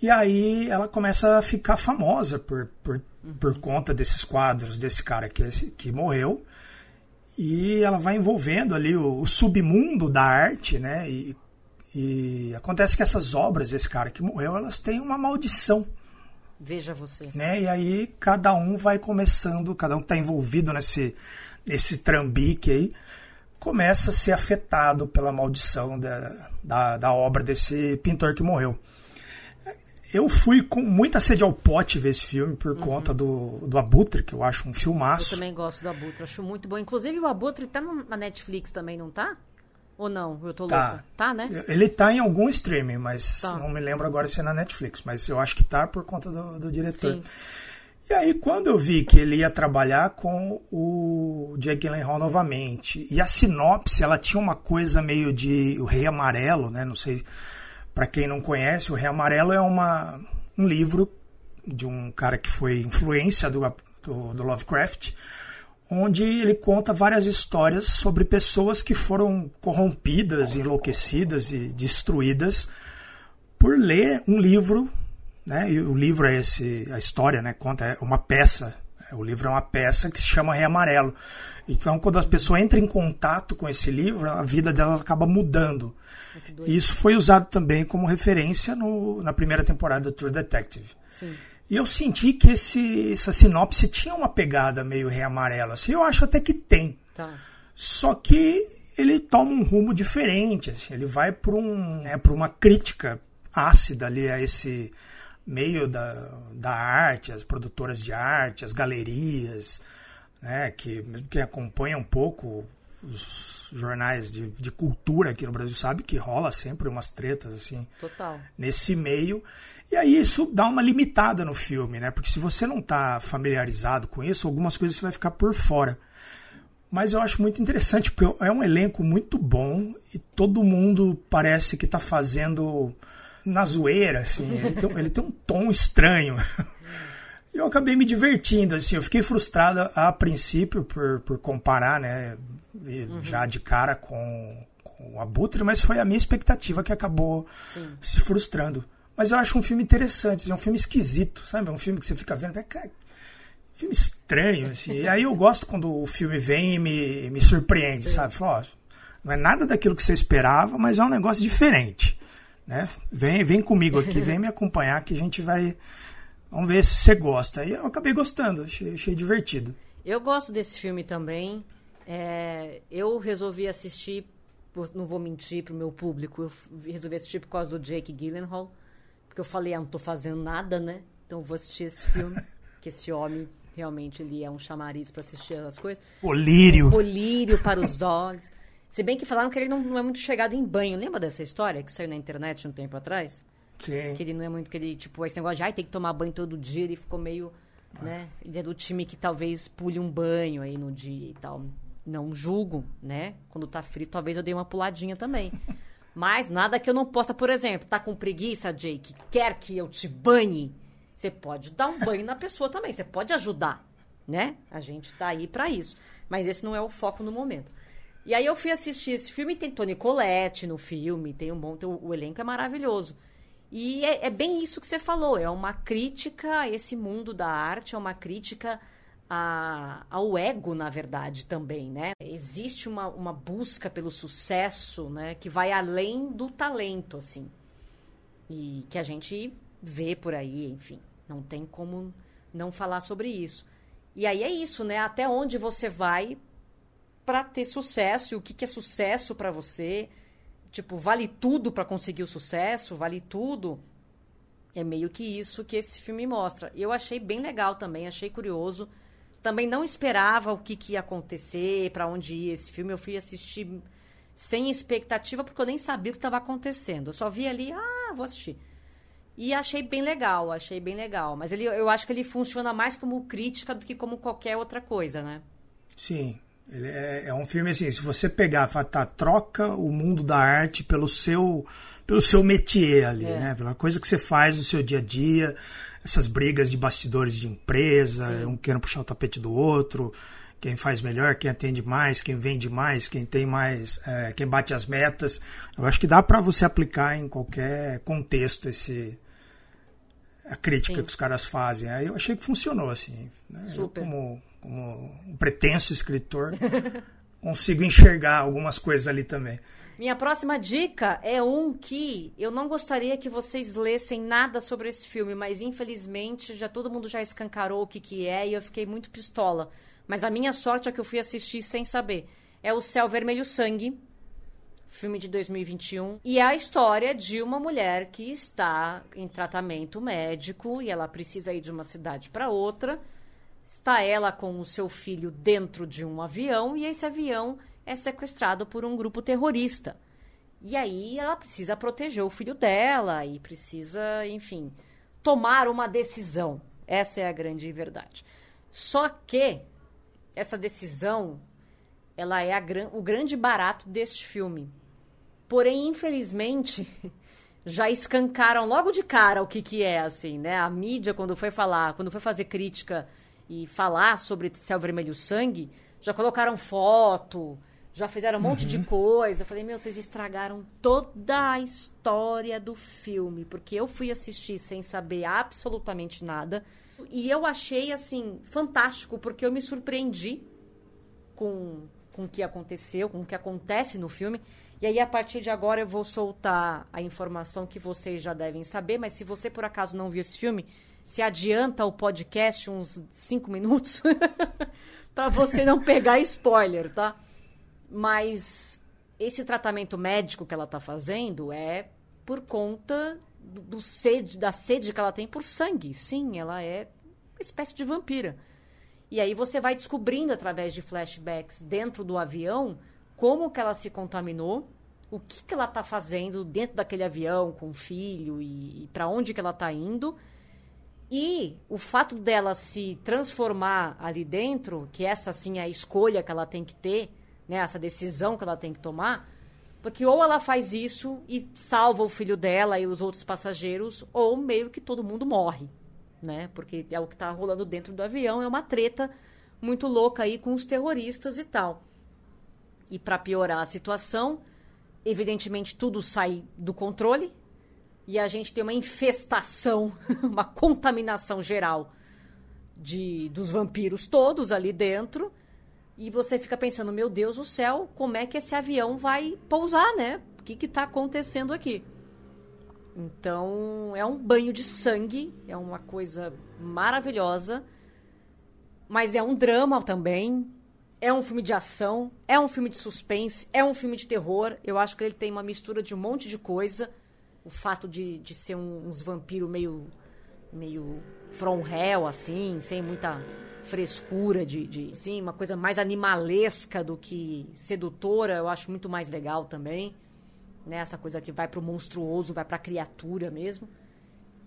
[0.00, 3.02] E aí ela começa a ficar famosa por, por,
[3.38, 6.42] por conta desses quadros desse cara que, que morreu.
[7.42, 11.10] E ela vai envolvendo ali o, o submundo da arte, né?
[11.10, 11.34] E,
[11.94, 15.86] e acontece que essas obras, esse cara que morreu, elas têm uma maldição.
[16.60, 17.30] Veja você.
[17.34, 17.62] Né?
[17.62, 21.16] E aí cada um vai começando, cada um que está envolvido nesse,
[21.64, 22.92] nesse trambique aí,
[23.58, 28.78] começa a ser afetado pela maldição da, da, da obra desse pintor que morreu.
[30.12, 32.78] Eu fui com muita sede ao pote ver esse filme por uhum.
[32.78, 35.34] conta do, do Abutre, que eu acho um filmaço.
[35.34, 36.76] Eu também gosto do Abutre, acho muito bom.
[36.76, 39.36] Inclusive o Abutre tá na Netflix também, não tá?
[39.96, 40.40] Ou não?
[40.42, 40.88] Eu tô tá.
[40.88, 41.04] louca.
[41.16, 41.64] Tá, né?
[41.68, 43.56] Ele tá em algum streaming, mas tá.
[43.56, 45.02] não me lembro agora se é na Netflix.
[45.04, 47.14] Mas eu acho que tá por conta do, do diretor.
[47.14, 47.22] Sim.
[48.08, 53.20] E aí, quando eu vi que ele ia trabalhar com o Jake Gyllenhaal novamente, e
[53.20, 56.84] a sinopse, ela tinha uma coisa meio de O Rei Amarelo, né?
[56.84, 57.22] Não sei
[58.00, 60.18] para quem não conhece, O Rei Amarelo é uma,
[60.56, 61.12] um livro
[61.66, 63.60] de um cara que foi influência do,
[64.02, 65.12] do, do Lovecraft,
[65.90, 72.70] onde ele conta várias histórias sobre pessoas que foram corrompidas, enlouquecidas e destruídas
[73.58, 74.88] por ler um livro,
[75.44, 75.70] né?
[75.70, 77.52] E o livro é esse, a história, né?
[77.52, 78.78] Conta é uma peça.
[79.12, 81.14] O livro é uma peça que se chama Rei Amarelo.
[81.68, 85.94] Então, quando as pessoas entram em contato com esse livro, a vida delas acaba mudando.
[86.66, 90.90] E isso foi usado também como referência no, na primeira temporada do True Detective.
[91.10, 91.34] Sim.
[91.68, 95.72] E eu senti que esse, essa sinopse tinha uma pegada meio rei amarelo.
[95.72, 96.98] Assim, eu acho até que tem.
[97.14, 97.32] Tá.
[97.74, 100.70] Só que ele toma um rumo diferente.
[100.70, 103.20] Assim, ele vai para um, é, uma crítica
[103.54, 104.92] ácida ali a esse
[105.50, 109.80] meio da, da arte, as produtoras de arte, as galerias,
[110.40, 112.64] né, que quem acompanha um pouco
[113.02, 117.86] os jornais de, de cultura aqui no Brasil sabe que rola sempre umas tretas assim
[117.98, 118.38] Total.
[118.56, 119.42] nesse meio
[119.90, 122.12] e aí isso dá uma limitada no filme, né?
[122.12, 125.98] Porque se você não está familiarizado com isso, algumas coisas você vai ficar por fora.
[126.88, 131.76] Mas eu acho muito interessante, porque é um elenco muito bom e todo mundo parece
[131.76, 132.94] que está fazendo
[133.50, 134.50] na zoeira, assim.
[134.50, 136.36] Ele tem, ele tem um tom estranho.
[137.52, 138.96] Eu acabei me divertindo, assim.
[138.96, 142.36] Eu fiquei frustrado a princípio por, por comparar, né?
[142.74, 143.20] Uhum.
[143.20, 147.88] Já de cara com, com o Abutre, mas foi a minha expectativa que acabou Sim.
[148.00, 148.84] se frustrando.
[149.16, 151.68] Mas eu acho um filme interessante, é um filme esquisito, sabe?
[151.68, 152.90] É um filme que você fica vendo, é cara,
[153.74, 154.92] filme estranho, assim.
[154.92, 158.14] E aí eu gosto quando o filme vem e me, me surpreende, Sim.
[158.14, 158.34] sabe?
[158.34, 158.64] Fala, ó,
[159.24, 162.18] não é nada daquilo que você esperava, mas é um negócio diferente,
[162.70, 162.88] né?
[163.10, 165.76] Vem, vem comigo aqui, vem me acompanhar que a gente vai...
[166.48, 167.64] Vamos ver se você gosta.
[167.64, 169.74] E eu acabei gostando, achei, achei divertido.
[170.04, 171.64] Eu gosto desse filme também.
[172.06, 174.24] É, eu resolvi assistir,
[174.94, 176.52] não vou mentir pro meu público, eu
[176.84, 178.72] resolvi assistir por causa do Jake Gyllenhaal.
[179.26, 181.02] Porque eu falei, ah, não tô fazendo nada, né?
[181.26, 182.40] Então vou assistir esse filme.
[182.80, 186.02] que esse homem realmente ele é um chamariz para assistir as coisas.
[186.20, 186.86] Colírio.
[186.86, 188.50] Um colírio para os olhos.
[188.90, 190.98] Se bem que falaram que ele não, não, é muito chegado em banho.
[190.98, 193.44] Lembra dessa história que saiu na internet um tempo atrás?
[193.78, 194.14] Sim.
[194.16, 196.12] Que ele não é muito que ele, tipo, esse negócio de ai, tem que tomar
[196.12, 197.52] banho todo dia, ele ficou meio,
[197.94, 198.04] ah.
[198.04, 198.28] né?
[198.44, 201.64] Ele é do time que talvez pule um banho aí no dia e tal.
[202.04, 203.34] Não julgo, né?
[203.48, 205.52] Quando tá frio, talvez eu dei uma puladinha também.
[206.12, 209.88] Mas nada que eu não possa, por exemplo, tá com preguiça, Jake, quer que eu
[209.88, 210.74] te banhe?
[211.16, 213.86] Você pode dar um banho na pessoa também, você pode ajudar,
[214.26, 214.56] né?
[214.68, 215.96] A gente tá aí para isso.
[216.28, 217.70] Mas esse não é o foco no momento.
[218.30, 221.76] E aí eu fui assistir esse filme, tem Tony Colette no filme, tem um bom,
[221.82, 223.16] o, o elenco é maravilhoso.
[223.72, 227.48] E é, é, bem isso que você falou, é uma crítica a esse mundo da
[227.48, 228.80] arte, é uma crítica
[229.28, 232.12] a, ao ego, na verdade, também, né?
[232.20, 235.34] Existe uma, uma busca pelo sucesso, né?
[235.34, 237.50] Que vai além do talento, assim.
[238.48, 241.00] E que a gente vê por aí, enfim.
[241.28, 242.14] Não tem como
[242.54, 243.66] não falar sobre isso.
[244.14, 244.98] E aí é isso, né?
[244.98, 246.38] Até onde você vai
[247.24, 250.08] para ter sucesso e o que, que é sucesso para você.
[250.70, 252.96] Tipo, vale tudo para conseguir o sucesso?
[252.96, 253.80] Vale tudo?
[254.74, 256.72] É meio que isso que esse filme mostra.
[256.74, 258.88] Eu achei bem legal também, achei curioso
[259.42, 262.92] também não esperava o que, que ia acontecer, para onde ia esse filme.
[262.92, 263.80] Eu fui assistir
[264.34, 267.08] sem expectativa, porque eu nem sabia o que estava acontecendo.
[267.08, 268.58] Eu só vi ali, ah, vou assistir.
[269.36, 271.36] E achei bem legal, achei bem legal.
[271.36, 274.80] Mas ele, eu acho que ele funciona mais como crítica do que como qualquer outra
[274.80, 275.40] coisa, né?
[275.96, 276.38] Sim.
[276.68, 280.84] Ele é, é um filme assim, se você pegar, tá, troca o mundo da arte
[280.84, 281.66] pelo seu
[282.06, 283.38] pelo seu métier ali, é.
[283.38, 283.54] né?
[283.54, 285.54] Pela coisa que você faz no seu dia a dia,
[286.04, 288.46] essas brigas de bastidores de empresa, Sim.
[288.46, 290.12] um querendo puxar o tapete do outro,
[290.60, 294.74] quem faz melhor, quem atende mais, quem vende mais, quem tem mais, é, quem bate
[294.74, 295.40] as metas.
[295.78, 299.18] Eu acho que dá para você aplicar em qualquer contexto esse
[300.44, 301.02] a crítica Sim.
[301.02, 301.88] que os caras fazem.
[301.88, 303.30] Aí eu achei que funcionou assim.
[303.48, 303.62] Né?
[303.76, 306.52] Eu, como, como um pretenso escritor,
[307.40, 309.58] consigo enxergar algumas coisas ali também.
[310.00, 315.06] Minha próxima dica é um que eu não gostaria que vocês lessem nada sobre esse
[315.06, 318.86] filme, mas infelizmente já todo mundo já escancarou o que, que é e eu fiquei
[318.86, 319.70] muito pistola.
[320.06, 322.26] Mas a minha sorte é que eu fui assistir sem saber.
[322.62, 323.98] É o Céu Vermelho Sangue,
[324.88, 330.80] filme de 2021, e é a história de uma mulher que está em tratamento médico
[330.80, 332.98] e ela precisa ir de uma cidade para outra.
[333.70, 337.56] Está ela com o seu filho dentro de um avião e esse avião
[337.86, 339.96] é sequestrado por um grupo terrorista.
[340.60, 344.72] E aí ela precisa proteger o filho dela e precisa, enfim,
[345.22, 346.60] tomar uma decisão.
[346.84, 348.24] Essa é a grande verdade.
[348.72, 349.60] Só que
[350.34, 351.40] essa decisão,
[352.16, 354.68] ela é a, o grande barato deste filme.
[355.48, 356.88] Porém, infelizmente,
[357.64, 360.58] já escancaram logo de cara o que, que é, assim, né?
[360.58, 363.06] A mídia, quando foi falar, quando foi fazer crítica
[363.50, 365.68] e falar sobre Céu Vermelho Sangue,
[366.00, 367.58] já colocaram foto,
[367.92, 368.68] já fizeram um monte uhum.
[368.68, 369.42] de coisa.
[369.42, 374.84] Eu falei, meu, vocês estragaram toda a história do filme, porque eu fui assistir sem
[374.84, 376.64] saber absolutamente nada.
[377.10, 380.40] E eu achei, assim, fantástico, porque eu me surpreendi
[381.34, 384.40] com, com o que aconteceu, com o que acontece no filme.
[384.80, 388.62] E aí, a partir de agora, eu vou soltar a informação que vocês já devem
[388.62, 390.64] saber, mas se você, por acaso, não viu esse filme,
[391.10, 394.00] se adianta o podcast uns cinco minutos
[395.12, 397.16] para você não pegar spoiler, tá?
[397.90, 398.80] Mas
[399.18, 401.88] esse tratamento médico que ela está fazendo é
[402.24, 405.92] por conta do, sede, da sede que ela tem por sangue.
[405.94, 406.88] Sim, ela é
[407.34, 408.36] uma espécie de vampira.
[409.10, 412.78] E aí você vai descobrindo através de flashbacks dentro do avião
[413.16, 414.70] como que ela se contaminou,
[415.10, 419.08] o que que ela está fazendo dentro daquele avião com o filho e, e para
[419.08, 420.16] onde que ela está indo.
[421.10, 426.30] E o fato dela se transformar ali dentro, que essa sim é a escolha que
[426.30, 427.10] ela tem que ter,
[427.48, 429.28] né, essa decisão que ela tem que tomar,
[429.82, 434.36] porque ou ela faz isso e salva o filho dela e os outros passageiros, ou
[434.36, 435.68] meio que todo mundo morre,
[436.22, 436.48] né?
[436.54, 439.10] Porque é o que está rolando dentro do avião, é uma treta
[439.60, 441.82] muito louca aí com os terroristas e tal.
[442.88, 444.42] E para piorar a situação,
[445.04, 447.32] evidentemente tudo sai do controle
[448.10, 451.92] e a gente tem uma infestação, uma contaminação geral
[452.76, 455.32] de dos vampiros todos ali dentro
[455.96, 459.94] e você fica pensando, meu Deus do céu, como é que esse avião vai pousar,
[459.94, 460.20] né?
[460.40, 461.84] O que está acontecendo aqui?
[462.96, 467.62] Então, é um banho de sangue, é uma coisa maravilhosa,
[468.88, 470.50] mas é um drama também.
[471.00, 474.56] É um filme de ação, é um filme de suspense, é um filme de terror.
[474.64, 476.90] Eu acho que ele tem uma mistura de um monte de coisa.
[477.44, 479.86] O fato de, de ser um, uns vampiros meio,
[480.52, 483.20] meio from hell, assim, sem muita
[483.62, 489.08] frescura de, de sim, uma coisa mais animalesca do que sedutora, eu acho muito mais
[489.08, 489.94] legal também.
[490.66, 490.76] Né?
[490.76, 493.68] Essa coisa que vai pro monstruoso, vai pra criatura mesmo.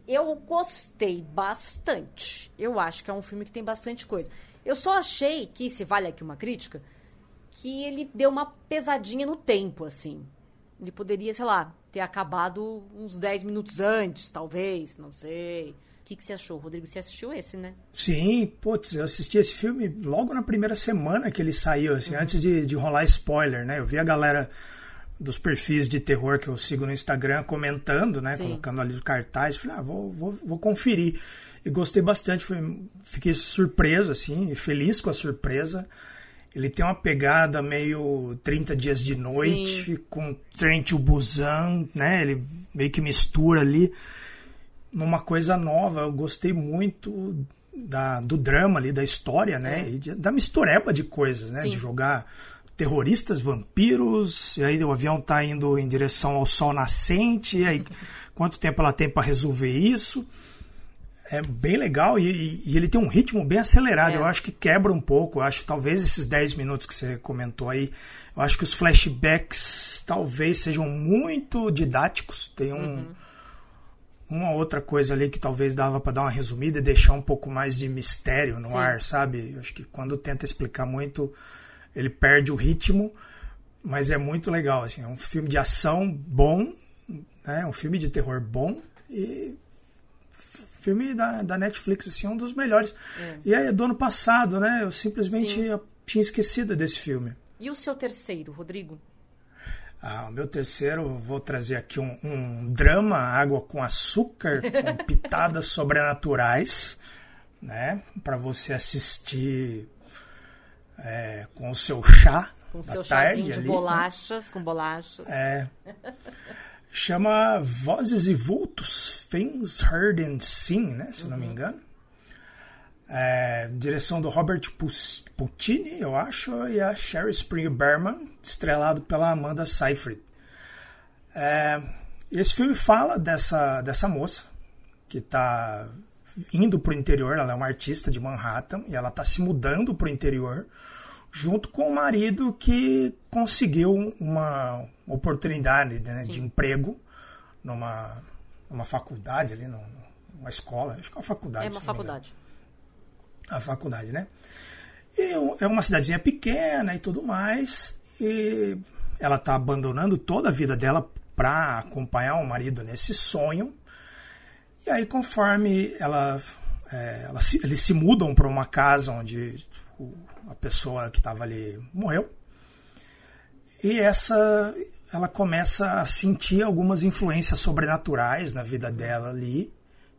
[0.08, 2.52] Eu gostei bastante.
[2.58, 4.30] Eu acho que é um filme que tem bastante coisa.
[4.66, 6.82] Eu só achei que, se vale aqui uma crítica,
[7.52, 10.26] que ele deu uma pesadinha no tempo, assim.
[10.84, 15.72] Ele poderia, sei lá, ter acabado uns 10 minutos antes, talvez, não sei.
[15.72, 16.86] O que, que você achou, Rodrigo?
[16.86, 17.74] Você assistiu esse, né?
[17.94, 22.22] Sim, putz, eu assisti esse filme logo na primeira semana que ele saiu, assim, uhum.
[22.22, 23.80] antes de, de rolar spoiler, né?
[23.80, 24.50] Eu vi a galera
[25.18, 28.36] dos perfis de terror que eu sigo no Instagram comentando, né?
[28.36, 28.44] Sim.
[28.44, 29.56] Colocando ali o cartaz.
[29.56, 31.22] Falei, ah, vou, vou, vou conferir.
[31.66, 35.88] E gostei bastante, fui, fiquei surpreso, assim, feliz com a surpresa.
[36.56, 40.00] Ele tem uma pegada meio 30 dias de noite, Sim.
[40.10, 42.22] com Trent Busan, né?
[42.22, 43.92] Ele meio que mistura ali
[44.92, 46.02] numa coisa nova.
[46.02, 47.36] Eu gostei muito
[47.76, 49.82] da, do drama ali, da história, né?
[49.88, 49.90] É.
[49.90, 51.62] E da mistureba de coisas, né?
[51.62, 51.70] Sim.
[51.70, 52.26] De jogar
[52.78, 57.84] terroristas, vampiros, e aí o avião tá indo em direção ao sol nascente, e aí
[58.34, 60.26] quanto tempo ela tem para resolver isso?
[61.34, 64.14] É bem legal e, e, ele tem um ritmo bem acelerado.
[64.14, 64.18] É.
[64.18, 65.40] Eu acho que quebra um pouco.
[65.40, 67.92] Eu acho talvez esses 10 minutos que você comentou aí,
[68.36, 72.50] eu acho que os flashbacks talvez sejam muito didáticos.
[72.56, 72.98] Tem um.
[72.98, 73.06] Uhum
[74.34, 77.50] uma outra coisa ali que talvez dava para dar uma resumida e deixar um pouco
[77.52, 78.78] mais de mistério no Sim.
[78.78, 79.56] ar, sabe?
[79.60, 81.32] Acho que quando tenta explicar muito,
[81.96, 83.14] ele perde o ritmo,
[83.84, 84.84] mas é muito legal.
[84.84, 86.74] Assim, é um filme de ação bom,
[87.46, 87.66] né?
[87.66, 89.56] um filme de terror bom e
[90.84, 92.94] filme da, da Netflix, assim, um dos melhores.
[93.20, 93.38] É.
[93.46, 94.82] E aí, do ano passado, né?
[94.84, 95.56] Eu simplesmente
[96.06, 97.36] tinha esquecido desse filme.
[97.60, 99.00] E o seu terceiro, Rodrigo?
[100.02, 105.68] Ah, o meu terceiro, vou trazer aqui um, um drama, água com açúcar, com pitadas
[105.68, 107.00] sobrenaturais,
[107.62, 108.04] né?
[108.22, 109.88] Para você assistir
[111.00, 113.74] é, com o seu chá, Com da seu tarde chazinho de ali, né?
[113.74, 115.30] bolachas, com bolachas.
[115.30, 115.70] É.
[116.96, 121.12] Chama Vozes e Vultos, Things Heard and Seen, né?
[121.12, 121.82] Se eu não me engano.
[123.10, 124.62] É, direção do Robert
[125.36, 130.22] Puccini, eu acho, e a Sherry Springer Berman, estrelado pela Amanda Seyfried.
[131.34, 131.82] É,
[132.32, 134.44] esse filme fala dessa, dessa moça
[135.10, 135.90] que está
[136.54, 139.96] indo para o interior, ela é uma artista de Manhattan, e ela está se mudando
[139.96, 140.68] para o interior
[141.32, 147.00] junto com o marido que conseguiu uma oportunidade né, de emprego
[147.64, 148.22] numa,
[148.70, 149.84] numa faculdade ali, num-
[150.34, 151.66] numa escola, acho que é uma faculdade.
[151.68, 152.34] É uma faculdade.
[153.50, 154.28] A faculdade, né?
[155.18, 158.78] E é uma cidadezinha pequena e tudo mais, e
[159.20, 163.76] ela está abandonando toda a vida dela para acompanhar o marido nesse sonho.
[164.86, 166.42] E aí, conforme ela,
[166.92, 169.66] é, ela se- eles se mudam para uma casa onde
[170.50, 172.30] a pessoa que estava ali morreu,
[173.84, 174.74] e essa
[175.14, 179.72] ela começa a sentir algumas influências sobrenaturais na vida dela ali,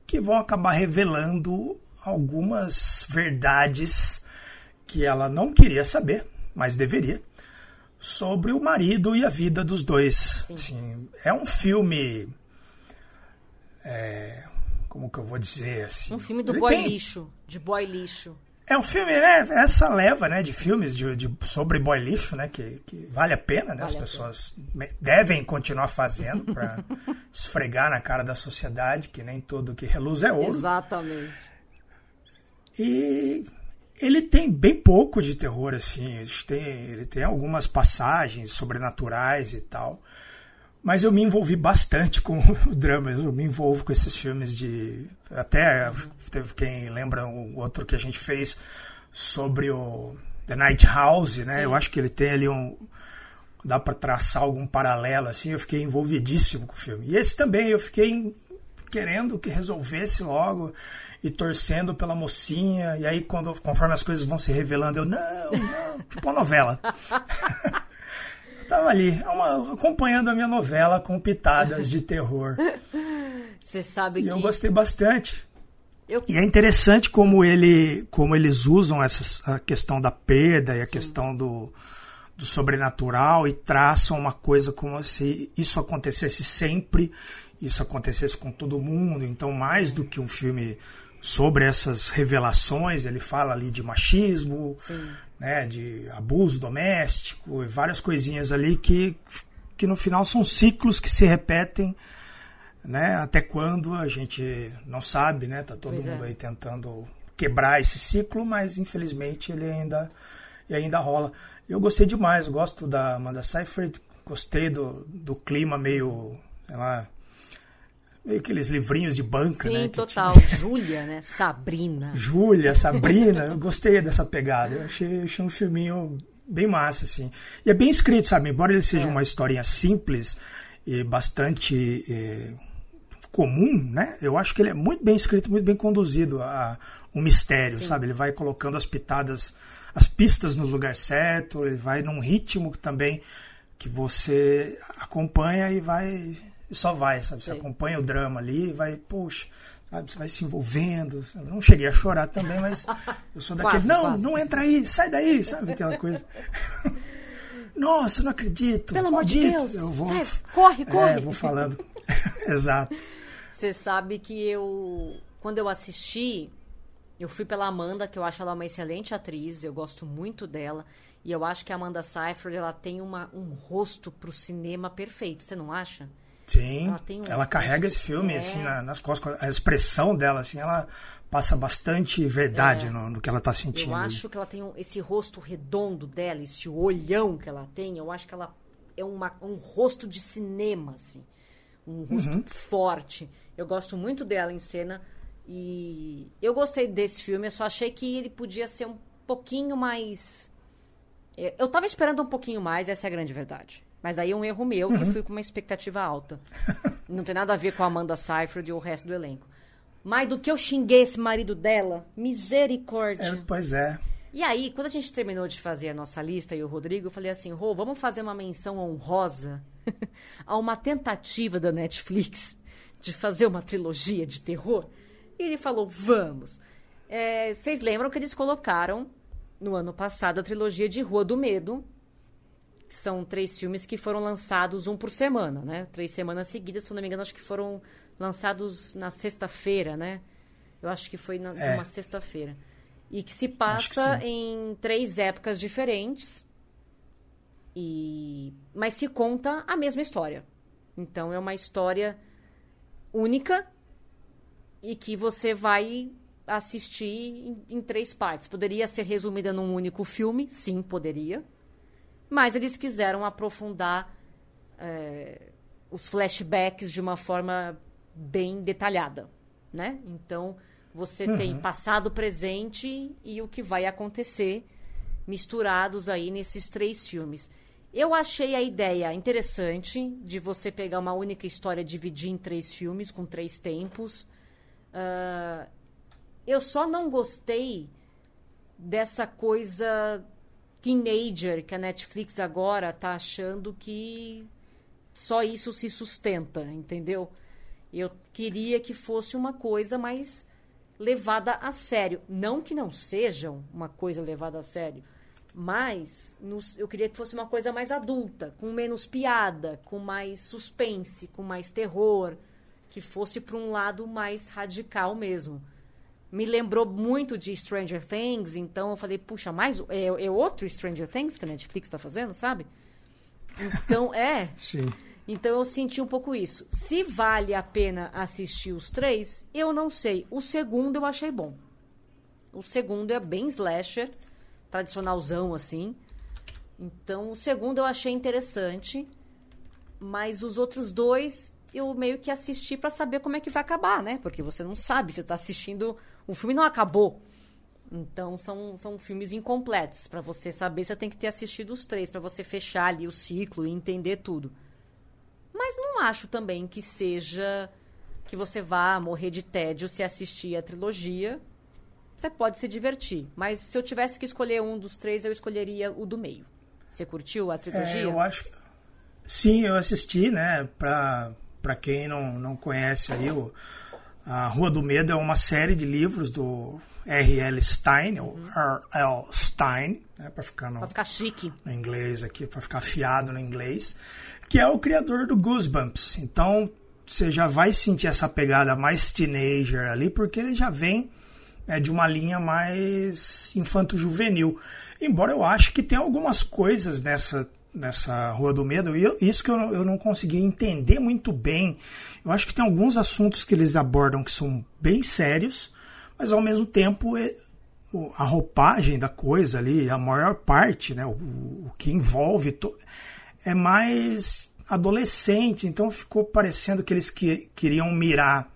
[0.06, 4.22] que vão acabar revelando algumas verdades
[4.86, 7.20] que ela não queria saber, mas deveria,
[7.98, 10.44] sobre o marido e a vida dos dois.
[10.52, 12.28] Assim, é um filme.
[13.84, 14.44] é,
[14.88, 16.14] como que eu vou dizer assim?
[16.14, 17.28] Um filme do Ele boy tem- lixo.
[17.48, 18.36] De boy lixo.
[18.66, 19.46] É um filme, né?
[19.50, 22.48] Essa leva, né, de filmes de, de- sobre boy lixo, né?
[22.48, 23.82] Que, que vale a pena, né?
[23.84, 24.54] As Vale a pessoas
[25.00, 26.78] devem continuar fazendo para
[27.32, 30.54] esfregar na cara da sociedade que nem tudo que reluz é ouro.
[30.56, 31.34] Exatamente.
[32.78, 33.44] E
[34.00, 36.16] ele tem bem pouco de terror, assim.
[36.16, 40.00] Ele tem, ele tem algumas passagens sobrenaturais e tal.
[40.82, 43.10] Mas eu me envolvi bastante com o drama.
[43.12, 45.06] Eu me envolvo com esses filmes de.
[45.30, 45.90] Até
[46.34, 48.58] teve quem lembra o outro que a gente fez
[49.12, 50.16] sobre o
[50.46, 51.56] The Night House, né?
[51.56, 51.62] Sim.
[51.62, 52.76] Eu acho que ele tem ali um.
[53.64, 55.50] Dá para traçar algum paralelo, assim.
[55.52, 57.06] Eu fiquei envolvidíssimo com o filme.
[57.08, 58.34] E esse também, eu fiquei
[58.90, 60.74] querendo que resolvesse logo
[61.22, 62.96] e torcendo pela mocinha.
[62.98, 65.18] E aí, quando, conforme as coisas vão se revelando, eu, não,
[65.52, 66.78] não, tipo uma novela.
[68.60, 72.56] eu tava ali, é uma- acompanhando a minha novela com pitadas de terror.
[73.60, 74.28] Você sabe E que.
[74.28, 75.42] eu gostei bastante.
[76.08, 80.82] Eu- E é interessante como, ele, como eles usam essas, a questão da perda e
[80.82, 81.72] a questão do,
[82.36, 87.10] do sobrenatural e traçam uma coisa como se isso acontecesse sempre,
[87.60, 89.24] isso acontecesse com todo mundo.
[89.24, 90.76] Então, mais do que um filme
[91.22, 95.08] sobre essas revelações, ele fala ali de machismo, Sim.
[95.40, 99.16] né, de abuso doméstico e várias coisinhas ali que,
[99.74, 101.96] que no final são ciclos que se repetem,
[102.84, 106.28] né, até quando a gente não sabe, né, tá todo Pois mundo é.
[106.28, 110.10] aí tentando quebrar esse ciclo, mas infelizmente ele ainda
[110.68, 111.32] e ainda rola.
[111.68, 117.06] Eu gostei demais, gosto da Amanda Seyfried, gostei do, do clima meio, sei lá,
[118.24, 120.32] meio aqueles livrinhos de banca, Sim, né, que total.
[120.32, 121.20] tinha- Júlia, né?
[121.22, 122.12] Sabrina.
[122.14, 124.74] Júlia, Sabrina, eu gostei dessa pegada.
[124.74, 127.30] Eu achei, achei um filminho bem massa, assim.
[127.64, 128.50] E é bem escrito, sabe?
[128.50, 129.10] Embora ele seja É.
[129.10, 130.36] uma historinha simples
[130.86, 132.52] e bastante eh,
[133.34, 134.16] comum, né?
[134.22, 136.78] Eu acho que ele é muito bem escrito, muito bem conduzido a
[137.12, 137.86] um mistério, Sim.
[137.86, 138.06] sabe?
[138.06, 139.52] Ele vai colocando as pitadas,
[139.92, 143.20] as pistas no lugar certo, ele vai num ritmo que também
[143.76, 146.36] que você acompanha e vai
[146.70, 147.42] e só vai, sabe?
[147.42, 147.58] Você Sei.
[147.58, 149.46] acompanha o drama ali e vai, puxa,
[149.90, 150.12] sabe?
[150.12, 151.24] Você vai se envolvendo.
[151.34, 152.86] Eu não cheguei a chorar também, mas
[153.34, 154.22] eu sou daquele, Quase, não, quase.
[154.22, 155.72] não entra aí, sai daí, sabe?
[155.72, 156.24] Aquela coisa.
[157.76, 158.94] Nossa, não acredito.
[158.94, 159.50] Pelo amor de.
[159.50, 159.74] Deus.
[159.74, 161.12] Eu vou, Sai, corre, corre.
[161.14, 161.84] É, vou falando.
[162.46, 162.94] Exato.
[163.54, 166.50] Você sabe que eu, quando eu assisti,
[167.20, 170.84] eu fui pela Amanda, que eu acho ela uma excelente atriz, eu gosto muito dela.
[171.24, 175.44] E eu acho que a Amanda Seyfried, ela tem uma, um rosto pro cinema perfeito,
[175.44, 176.08] você não acha?
[176.48, 178.38] Sim, Ela um ela carrega esse filme é.
[178.38, 180.86] assim na- nas costas, a expressão dela assim, ela
[181.30, 183.92] passa bastante verdade no, no que ela está sentindo.
[183.92, 183.94] É.
[183.94, 187.96] Eu acho que ela tem um- esse rosto redondo dela, esse olhão que ela tem.
[187.98, 188.52] Eu acho que ela
[188.96, 191.24] é uma- um rosto de cinema, assim.
[191.86, 192.42] Um rosto Uhum.
[192.46, 193.28] forte.
[193.56, 195.00] Eu gosto muito dela em cena.
[195.46, 197.46] E eu gostei desse filme.
[197.46, 200.50] Eu só achei que ele podia ser um pouquinho mais.
[201.36, 203.84] É, Eu tava esperando um pouquinho mais, essa é a grande verdade.
[204.02, 204.98] Mas aí é um erro meu, Uhum.
[204.98, 206.40] que fui com uma expectativa alta.
[207.08, 209.46] Não tem nada a ver com a Amanda Seyfried e o resto do elenco.
[210.02, 213.24] Mas do que eu xinguei esse marido dela, misericórdia.
[213.24, 213.98] É, pois é.
[214.32, 217.10] E aí, quando a gente terminou de fazer a nossa lista e o Rodrigo, eu
[217.10, 219.62] falei assim, Rô, vamos fazer uma menção honrosa
[220.46, 222.56] a uma tentativa da Netflix
[223.00, 224.88] de fazer uma trilogia de terror?
[225.38, 226.60] E ele falou, vamos.
[227.08, 229.10] É, vocês lembram que eles colocaram,
[229.60, 231.84] no ano passado, a trilogia de Rua do Medo,
[232.88, 235.86] são três filmes que foram lançados um por semana, né?
[235.92, 237.82] Três semanas seguidas, se não me engano, acho que foram
[238.18, 240.20] lançados na sexta-feira, né?
[240.80, 241.74] Eu acho que foi na, é.
[241.74, 242.56] uma sexta-feira.
[243.10, 246.46] E que se passa que em três épocas diferentes.
[247.74, 250.44] E mas se conta a mesma história.
[250.96, 252.18] Então é uma história
[253.12, 253.66] única
[254.82, 256.12] e que você vai
[256.46, 258.46] assistir em, em, três partes.
[258.46, 261.42] Poderia ser resumida num único filme, sim, poderia.
[262.28, 264.14] Mas eles quiseram aprofundar
[264.78, 265.52] é,
[265.90, 267.80] os flashbacks de uma forma
[268.14, 269.30] bem detalhada,
[269.72, 270.00] né?
[270.06, 270.56] Então
[270.94, 271.36] você uhum.
[271.36, 274.66] tem passado, presente e o que vai acontecer
[275.26, 277.50] misturados aí nesses três filmes.
[277.94, 283.12] Eu achei a ideia interessante de você pegar uma única história dividir em três filmes
[283.12, 284.22] com três tempos.
[284.92, 285.64] Uh,
[286.44, 287.88] eu só não gostei
[288.76, 290.24] dessa coisa
[290.82, 294.44] teenager que a Netflix agora tá achando que
[295.14, 297.30] só isso se sustenta, entendeu?
[297.92, 300.44] Eu queria que fosse uma coisa mais
[300.98, 302.20] levada a sério.
[302.28, 305.04] Não que não sejam uma coisa levada a sério,
[305.54, 310.40] mas nos, eu queria que fosse uma coisa mais adulta, com menos piada, com mais
[310.40, 312.36] suspense, com mais terror,
[312.90, 315.62] que fosse para um lado mais radical mesmo
[316.34, 321.06] me lembrou muito de Stranger Things, então eu falei, puxa, mais é, é outro Stranger
[321.06, 322.66] Things que a Netflix está fazendo, sabe?
[323.56, 324.48] Então, é.
[324.58, 324.86] Sim.
[325.28, 326.66] Então eu senti um pouco isso.
[326.68, 330.26] Se vale a pena assistir os três, eu não sei.
[330.28, 331.54] O segundo eu achei bom.
[332.52, 334.10] O segundo é bem slasher,
[334.74, 335.94] tradicionalzão assim.
[336.78, 339.06] Então o segundo eu achei interessante,
[340.00, 344.02] mas os outros dois eu meio que assisti para saber como é que vai acabar,
[344.02, 344.18] né?
[344.20, 347.20] Porque você não sabe, você está assistindo, o filme não acabou.
[347.90, 350.08] Então são, são filmes incompletos.
[350.08, 353.12] Para você saber, você tem que ter assistido os três para você fechar ali o
[353.12, 354.52] ciclo e entender tudo.
[355.52, 357.70] Mas não acho também que seja
[358.26, 361.40] que você vá morrer de tédio se assistir a trilogia.
[362.16, 365.92] Você pode se divertir, mas se eu tivesse que escolher um dos três, eu escolheria
[365.92, 366.44] o do meio.
[366.90, 368.00] Você curtiu a trilogia?
[368.00, 368.44] É, eu acho.
[369.26, 371.32] Sim, eu assisti, né, para
[371.64, 373.50] para quem não, não conhece aí, o,
[374.26, 377.62] a Rua do Medo é uma série de livros do R.L.
[377.62, 379.24] Stein, ou R.L.
[379.32, 381.50] Stein, né, para ficar no, pra ficar chique.
[381.64, 383.96] no inglês aqui, para ficar afiado no inglês,
[384.46, 386.18] que é o criador do Goosebumps.
[386.18, 386.70] Então,
[387.06, 391.10] você já vai sentir essa pegada mais teenager ali, porque ele já vem
[391.66, 394.58] né, de uma linha mais infanto-juvenil.
[395.00, 399.50] Embora eu acho que tem algumas coisas nessa nessa Rua do Medo, e isso que
[399.50, 401.76] eu eu não consegui entender muito bem.
[402.24, 405.72] Eu acho que tem alguns assuntos que eles abordam que são bem sérios,
[406.16, 407.34] mas ao mesmo tempo é,
[408.16, 412.76] a roupagem da coisa ali, a maior parte, né, o, o que envolve, to,
[413.44, 418.53] é mais adolescente, então ficou parecendo que eles que, queriam mirar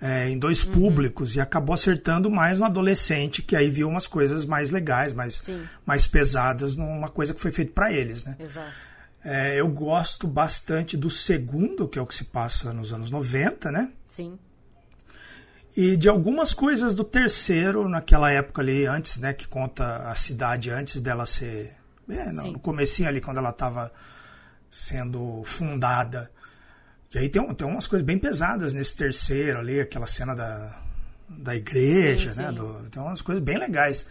[0.00, 0.72] é, em dois uhum.
[0.72, 5.46] públicos e acabou acertando mais no adolescente, que aí viu umas coisas mais legais, mais,
[5.84, 8.36] mais pesadas numa coisa que foi feita para eles, né?
[8.38, 8.72] Exato.
[9.22, 13.70] É, eu gosto bastante do segundo, que é o que se passa nos anos 90,
[13.70, 13.92] né?
[14.06, 14.38] Sim.
[15.76, 19.34] E de algumas coisas do terceiro, naquela época ali, antes, né?
[19.34, 21.74] Que conta a cidade antes dela ser...
[22.08, 23.92] É, no, no comecinho ali, quando ela estava
[24.70, 26.30] sendo fundada.
[27.12, 30.80] E aí tem, tem umas coisas bem pesadas nesse terceiro ali, aquela cena da,
[31.28, 32.48] da igreja, sim, né?
[32.50, 32.54] Sim.
[32.54, 34.06] Do, tem umas coisas bem legais.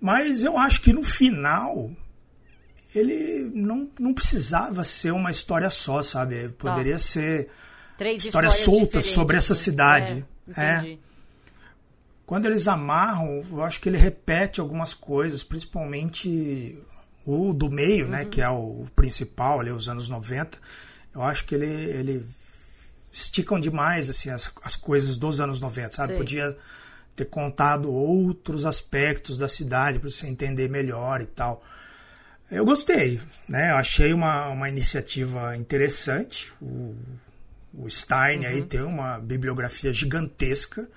[0.00, 1.92] Mas eu acho que no final
[2.92, 6.48] ele não, não precisava ser uma história só, sabe?
[6.48, 6.54] Tá.
[6.58, 7.50] Poderia ser
[7.96, 9.60] Três histórias soltas sobre essa né?
[9.60, 10.24] cidade.
[10.56, 10.98] É, é.
[12.26, 16.82] Quando eles amarram, eu acho que ele repete algumas coisas, principalmente
[17.24, 18.18] o do meio, né?
[18.18, 18.24] uhum.
[18.24, 18.28] né?
[18.28, 20.58] Que é o principal, ali, os anos 90
[21.18, 22.26] eu acho que ele, ele
[23.10, 26.12] esticam demais assim as, as coisas dos anos 90, sabe?
[26.12, 26.18] Sim.
[26.18, 26.56] Podia
[27.16, 31.64] ter contado outros aspectos da cidade para você entender melhor e tal.
[32.48, 33.72] Eu gostei, né?
[33.72, 36.52] Eu achei uma, uma iniciativa interessante.
[36.62, 36.94] O,
[37.74, 38.46] o Stein uhum.
[38.46, 40.88] aí tem uma bibliografia gigantesca.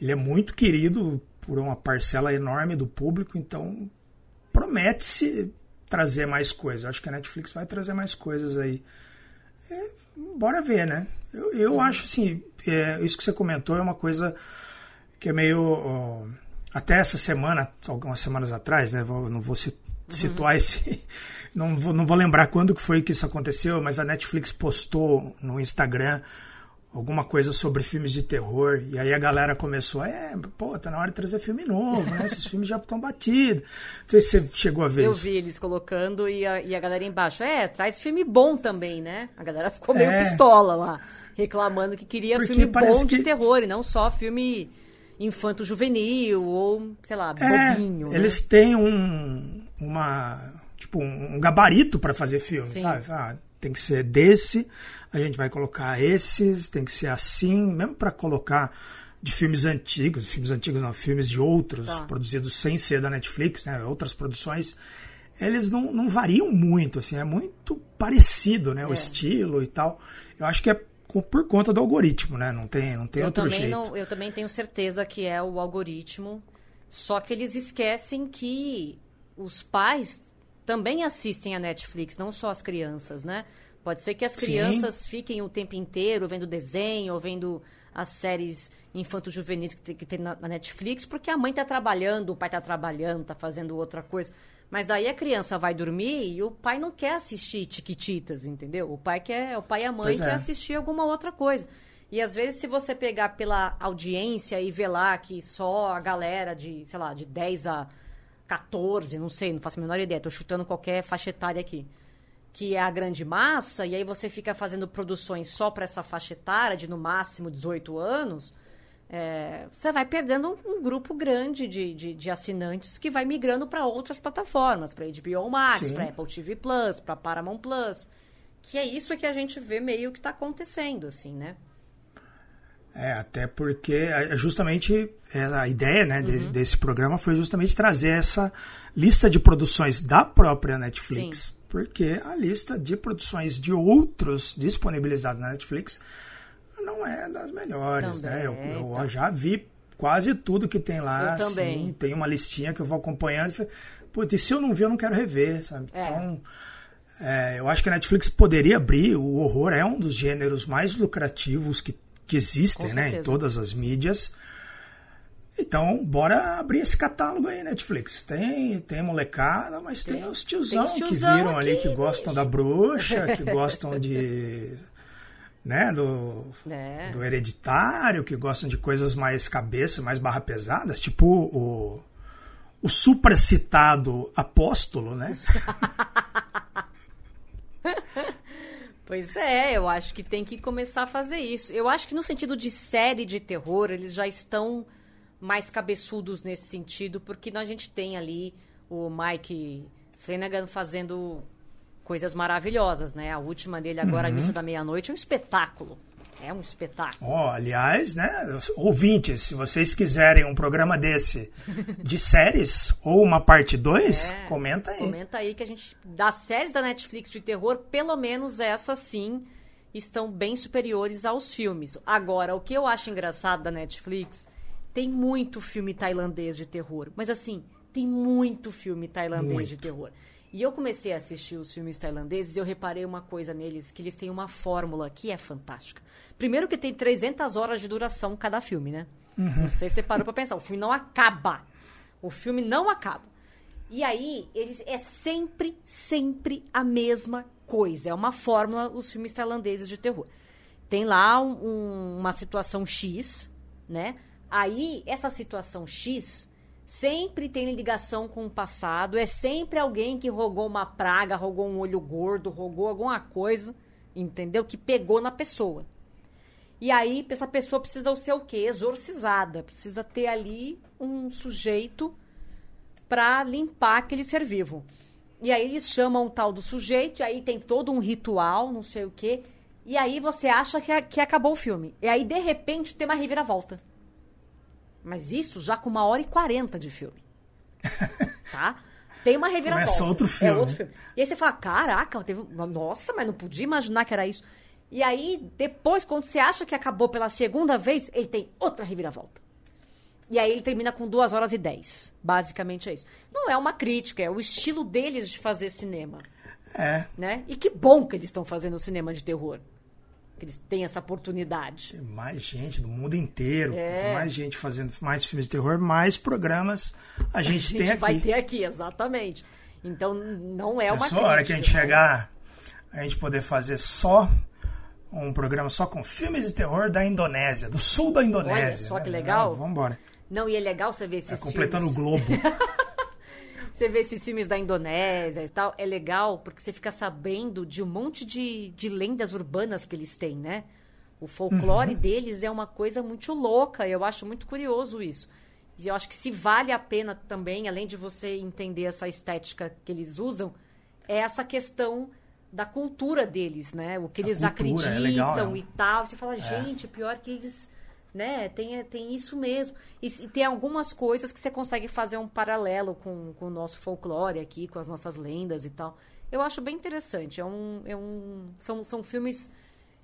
[0.00, 3.90] Ele é muito querido por uma parcela enorme do público, então
[4.52, 5.52] promete-se
[5.88, 6.86] trazer mais coisas.
[6.86, 8.82] Acho que a Netflix vai trazer mais coisas aí
[9.70, 9.90] é,
[10.36, 11.06] bora ver, né?
[11.32, 11.80] Eu, eu uhum.
[11.80, 14.34] acho assim, é, isso que você comentou é uma coisa
[15.18, 15.62] que é meio.
[15.62, 16.26] Ó,
[16.72, 19.02] até essa semana, algumas semanas atrás, né?
[19.02, 19.72] Vou, não vou uhum.
[20.08, 20.56] situar uhum.
[20.56, 21.04] esse.
[21.52, 25.36] Não vou, não vou lembrar quando que foi que isso aconteceu, mas a Netflix postou
[25.42, 26.20] no Instagram
[26.92, 28.82] alguma coisa sobre filmes de terror.
[28.90, 32.26] E aí a galera começou, é, pô, tá na hora de trazer filme novo, né?
[32.26, 33.62] Esses filmes já estão batidos.
[33.62, 35.20] Não sei se você chegou a ver Eu isso.
[35.22, 39.28] vi eles colocando e a, e a galera embaixo, é, traz filme bom também, né?
[39.38, 40.18] A galera ficou meio É.
[40.18, 41.00] pistola lá,
[41.36, 44.68] reclamando que queria Porque filme bom de que- terror e não só filme
[45.18, 48.16] infanto-juvenil ou, sei lá, É, bobinho, né?
[48.16, 52.82] eles têm um, uma, tipo, um gabarito para fazer filme, Sim.
[52.82, 53.04] sabe?
[53.08, 54.66] Ah, tem que ser desse,
[55.12, 58.72] a gente vai colocar esses, tem que ser assim, mesmo para colocar
[59.22, 62.02] de filmes antigos, filmes antigos não, filmes de outros, Tá.
[62.02, 64.76] produzidos sem ser da Netflix, né, outras produções,
[65.40, 68.94] eles não, não variam muito, assim, é muito parecido, né, o É.
[68.94, 69.98] estilo e tal.
[70.38, 70.74] Eu acho que é
[71.30, 73.68] por conta do algoritmo, né, não tem, não tem eu outro jeito.
[73.70, 76.42] não, eu também tenho certeza que é o algoritmo.
[76.88, 78.98] Só que eles esquecem que
[79.36, 80.22] os pais
[80.64, 83.44] também assistem a Netflix, não só as crianças, né?
[83.82, 84.38] Pode ser que as Sim.
[84.38, 87.62] crianças fiquem o tempo inteiro vendo desenho ou vendo
[87.94, 92.30] as séries infanto-juvenis que tem, que tem na, na Netflix, porque a mãe tá trabalhando,
[92.30, 94.32] o pai tá trabalhando, tá fazendo outra coisa.
[94.70, 98.92] Mas daí a criança vai dormir e o pai não quer assistir Tiquititas, entendeu?
[98.92, 100.26] O pai quer, o pai e a mãe Pois é.
[100.26, 101.66] quer assistir alguma outra coisa.
[102.12, 106.54] E às vezes, se você pegar pela audiência e ver lá que só a galera
[106.54, 107.88] de, sei lá, de 10 a
[108.46, 111.86] 14, não sei, não faço a menor ideia, tô chutando qualquer faixa etária aqui,
[112.52, 116.32] que é a grande massa, e aí você fica fazendo produções só para essa faixa
[116.34, 118.52] etária, de no máximo 18 anos,
[119.08, 123.66] é, você vai perdendo um, um grupo grande de, de, de assinantes que vai migrando
[123.66, 128.06] para outras plataformas, para HBO Max, para Apple TV Plus, para Paramount Plus.
[128.62, 131.56] Que é isso que a gente vê meio que está acontecendo, assim, né?
[132.94, 136.52] É, até porque é, justamente é, a ideia né, Uhum.
[136.52, 138.52] desse programa foi justamente trazer essa
[138.96, 141.54] lista de produções da própria Netflix.
[141.70, 146.00] Porque a lista de produções de outros disponibilizados na Netflix
[146.82, 148.20] não é das melhores.
[148.20, 148.46] Também, né?
[148.46, 149.06] Eu, eu tá.
[149.06, 151.38] já vi quase tudo que tem lá.
[151.38, 151.84] Eu também.
[151.84, 153.54] assim, tem uma listinha que eu vou acompanhando.
[153.62, 153.68] e
[154.12, 155.86] Putz, e se eu não vi, eu não quero rever, sabe?
[155.92, 156.02] É.
[156.02, 156.40] Então,
[157.20, 159.14] é, eu acho que a Netflix poderia abrir.
[159.14, 161.96] O horror é um dos gêneros mais lucrativos que,
[162.26, 163.10] que existem, né?
[163.10, 164.32] Em todas as mídias.
[165.58, 168.22] Então, bora abrir esse catálogo aí, Netflix.
[168.22, 171.94] Tem, tem molecada, mas tem, os tiozão, tem os tiozão que viram ali, aqui, que
[171.94, 174.76] gostam da bruxa, que gostam de.
[175.64, 177.10] né, do, É.
[177.10, 182.02] do hereditário, que gostam de coisas mais cabeça, mais barra pesadas, tipo o,
[182.80, 185.36] o supracitado apóstolo, né?
[189.06, 191.72] Pois é, eu acho que tem que começar a fazer isso.
[191.72, 194.86] Eu acho que no sentido de série de terror, eles já estão
[195.40, 198.54] mais cabeçudos nesse sentido, porque a gente tem ali
[198.88, 199.86] o Mike
[200.18, 201.42] Flanagan fazendo
[202.04, 203.32] coisas maravilhosas, né?
[203.32, 204.34] A última dele agora, Uhum.
[204.34, 205.96] a Missa da Meia-Noite, é um espetáculo.
[206.42, 207.30] É um espetáculo.
[207.30, 208.30] Ó, aliás, né,
[208.74, 211.52] ouvintes, se vocês quiserem um programa desse
[212.02, 214.98] de séries ou uma parte 2, É, comenta aí.
[214.98, 215.94] Comenta aí que a gente.
[216.02, 219.44] Das séries da Netflix de terror, pelo menos essas sim
[219.92, 221.98] estão bem superiores aos filmes.
[222.06, 224.48] Agora, o que eu acho engraçado da Netflix,
[224.92, 227.10] tem muito filme tailandês de terror.
[227.16, 227.62] Mas assim,
[227.92, 229.68] tem muito filme tailandês Muito.
[229.68, 230.10] de terror.
[230.52, 234.02] E eu comecei a assistir os filmes tailandeses e eu reparei uma coisa neles, que
[234.02, 236.02] eles têm uma fórmula que é fantástica.
[236.36, 239.06] Primeiro que tem 300 horas de duração cada filme, né?
[239.36, 240.56] Não sei se você parou pra pensar.
[240.56, 241.64] O filme não acaba.
[242.20, 243.22] O filme não acaba.
[243.88, 248.10] E aí, eles é sempre, sempre a mesma coisa.
[248.10, 250.26] É uma fórmula os filmes tailandeses de terror.
[250.88, 253.48] Tem lá um- um- uma situação X,
[253.88, 254.16] né?
[254.50, 256.48] Aí, essa situação X
[256.84, 259.16] sempre tem ligação com o passado.
[259.16, 263.74] É sempre alguém que rogou uma praga, rogou um olho gordo, rogou alguma coisa,
[264.14, 264.64] entendeu?
[264.64, 265.86] Que pegou na pessoa.
[266.80, 268.58] E aí, essa pessoa precisa ser o quê?
[268.58, 269.62] Exorcizada.
[269.62, 272.12] Precisa ter ali um sujeito
[273.08, 274.84] para limpar aquele ser vivo.
[275.42, 278.82] E aí eles chamam o tal do sujeito, e aí tem todo um ritual, não
[278.82, 279.42] sei o quê.
[279.86, 281.94] E aí você acha que, que acabou o filme.
[282.02, 283.76] E aí, de repente, tem uma reviravolta.
[285.02, 287.22] Mas isso já com uma hora e quarenta de filme.
[288.50, 288.82] Tá?
[289.22, 289.86] Tem uma reviravolta.
[289.86, 290.58] Começa outro É filme.
[290.58, 290.92] outro filme.
[291.16, 292.42] E aí você fala, caraca, teve...
[292.52, 294.42] nossa, mas não podia imaginar que era isso.
[294.90, 299.40] E aí, depois, quando você acha que acabou pela segunda vez, ele tem outra reviravolta.
[300.28, 302.12] E aí ele termina com 2 horas e 10.
[302.22, 303.06] Basicamente é isso.
[303.32, 306.18] Não é uma crítica, é o estilo deles de fazer cinema.
[306.74, 307.06] É.
[307.16, 307.44] Né?
[307.46, 309.60] E que bom que eles estão fazendo cinema de terror.
[310.40, 311.92] Que eles têm essa oportunidade.
[311.92, 314.00] Tem mais gente do mundo inteiro, É.
[314.04, 316.94] tem mais gente fazendo mais filmes de terror, mais programas
[317.32, 318.00] a gente, A gente tem aqui.
[318.00, 319.44] vai ter aqui, exatamente.
[319.84, 322.32] Então não é uma É só a hora que a gente crítica, mas- chegar,
[322.90, 324.30] a gente poder fazer só
[325.12, 328.64] um programa só com filmes de terror da Indonésia, do sul da Indonésia.
[328.64, 329.18] Olha só que né?
[329.18, 329.52] legal.
[329.52, 329.98] Ah, vamos embora.
[330.30, 332.22] Não, e é legal você ver É, esses completando filmes.
[332.22, 332.24] o globo.
[333.80, 337.82] Você vê esses filmes da Indonésia e tal, é legal porque você fica sabendo de
[337.82, 340.64] um monte de, de lendas urbanas que eles têm, né?
[341.18, 345.30] O folclore deles é uma coisa muito louca, eu acho muito curioso isso.
[345.78, 349.74] E eu acho que se vale a pena também, além de você entender essa estética
[349.82, 350.52] que eles usam,
[351.08, 352.10] é essa questão
[352.52, 353.98] da cultura deles, né?
[353.98, 356.06] O que eles cultura, acreditam é legal, é um- e tal.
[356.06, 357.70] Você fala, gente, pior que eles,
[358.12, 358.48] né?
[358.48, 359.76] Tem, tem isso mesmo.
[360.02, 363.78] E, e tem algumas coisas que você consegue fazer um paralelo com, com o nosso
[363.78, 365.96] folclore aqui, com as nossas lendas e tal.
[366.30, 367.40] Eu acho bem interessante.
[367.40, 369.50] É um, é um, são, são filmes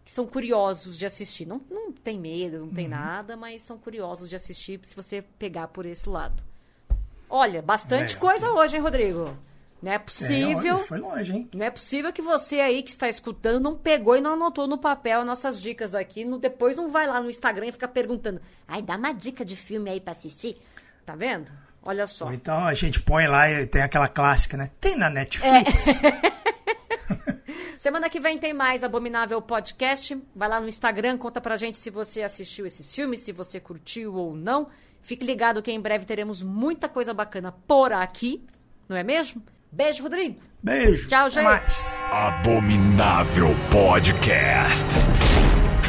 [0.05, 1.47] que são curiosos de assistir.
[1.47, 2.75] Não, não tem medo, não Uhum.
[2.75, 6.43] tem nada, mas são curiosos de assistir se você pegar por esse lado.
[7.29, 8.21] Olha, bastante Legal.
[8.21, 9.37] coisa hoje, hein, Rodrigo?
[9.83, 10.77] Não é É, possível.
[10.77, 11.49] olha, foi longe, hein?
[11.55, 14.79] Não é possível que você aí que está escutando não pegou e não anotou no
[14.79, 16.25] papel as nossas dicas aqui.
[16.25, 18.41] No, depois não vai lá no Instagram e fica perguntando.
[18.67, 20.57] Ai, dá uma dica de filme aí pra assistir.
[21.05, 21.53] Tá vendo?
[21.83, 22.27] Olha só.
[22.27, 24.71] Ou então a gente põe lá e tem aquela clássica, né?
[24.81, 25.87] Tem na Netflix.
[27.77, 30.21] Semana que vem tem mais Abominável Podcast.
[30.35, 34.15] Vai lá no Instagram, conta pra gente se você assistiu esses filmes, se você curtiu
[34.15, 34.69] ou não.
[35.01, 38.45] Fique ligado que em breve teremos muita coisa bacana por aqui,
[38.89, 39.41] não é mesmo?
[39.77, 40.41] Beijo, Rodrigo.
[40.63, 41.07] Beijo.
[41.07, 41.45] Tchau, gente.
[41.45, 41.99] mais.
[42.11, 44.87] Abominável Podcast.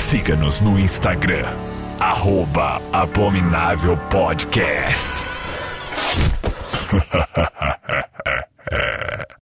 [0.09, 1.45] Siga-nos no Instagram,
[1.97, 5.23] arroba Abominável Podcast.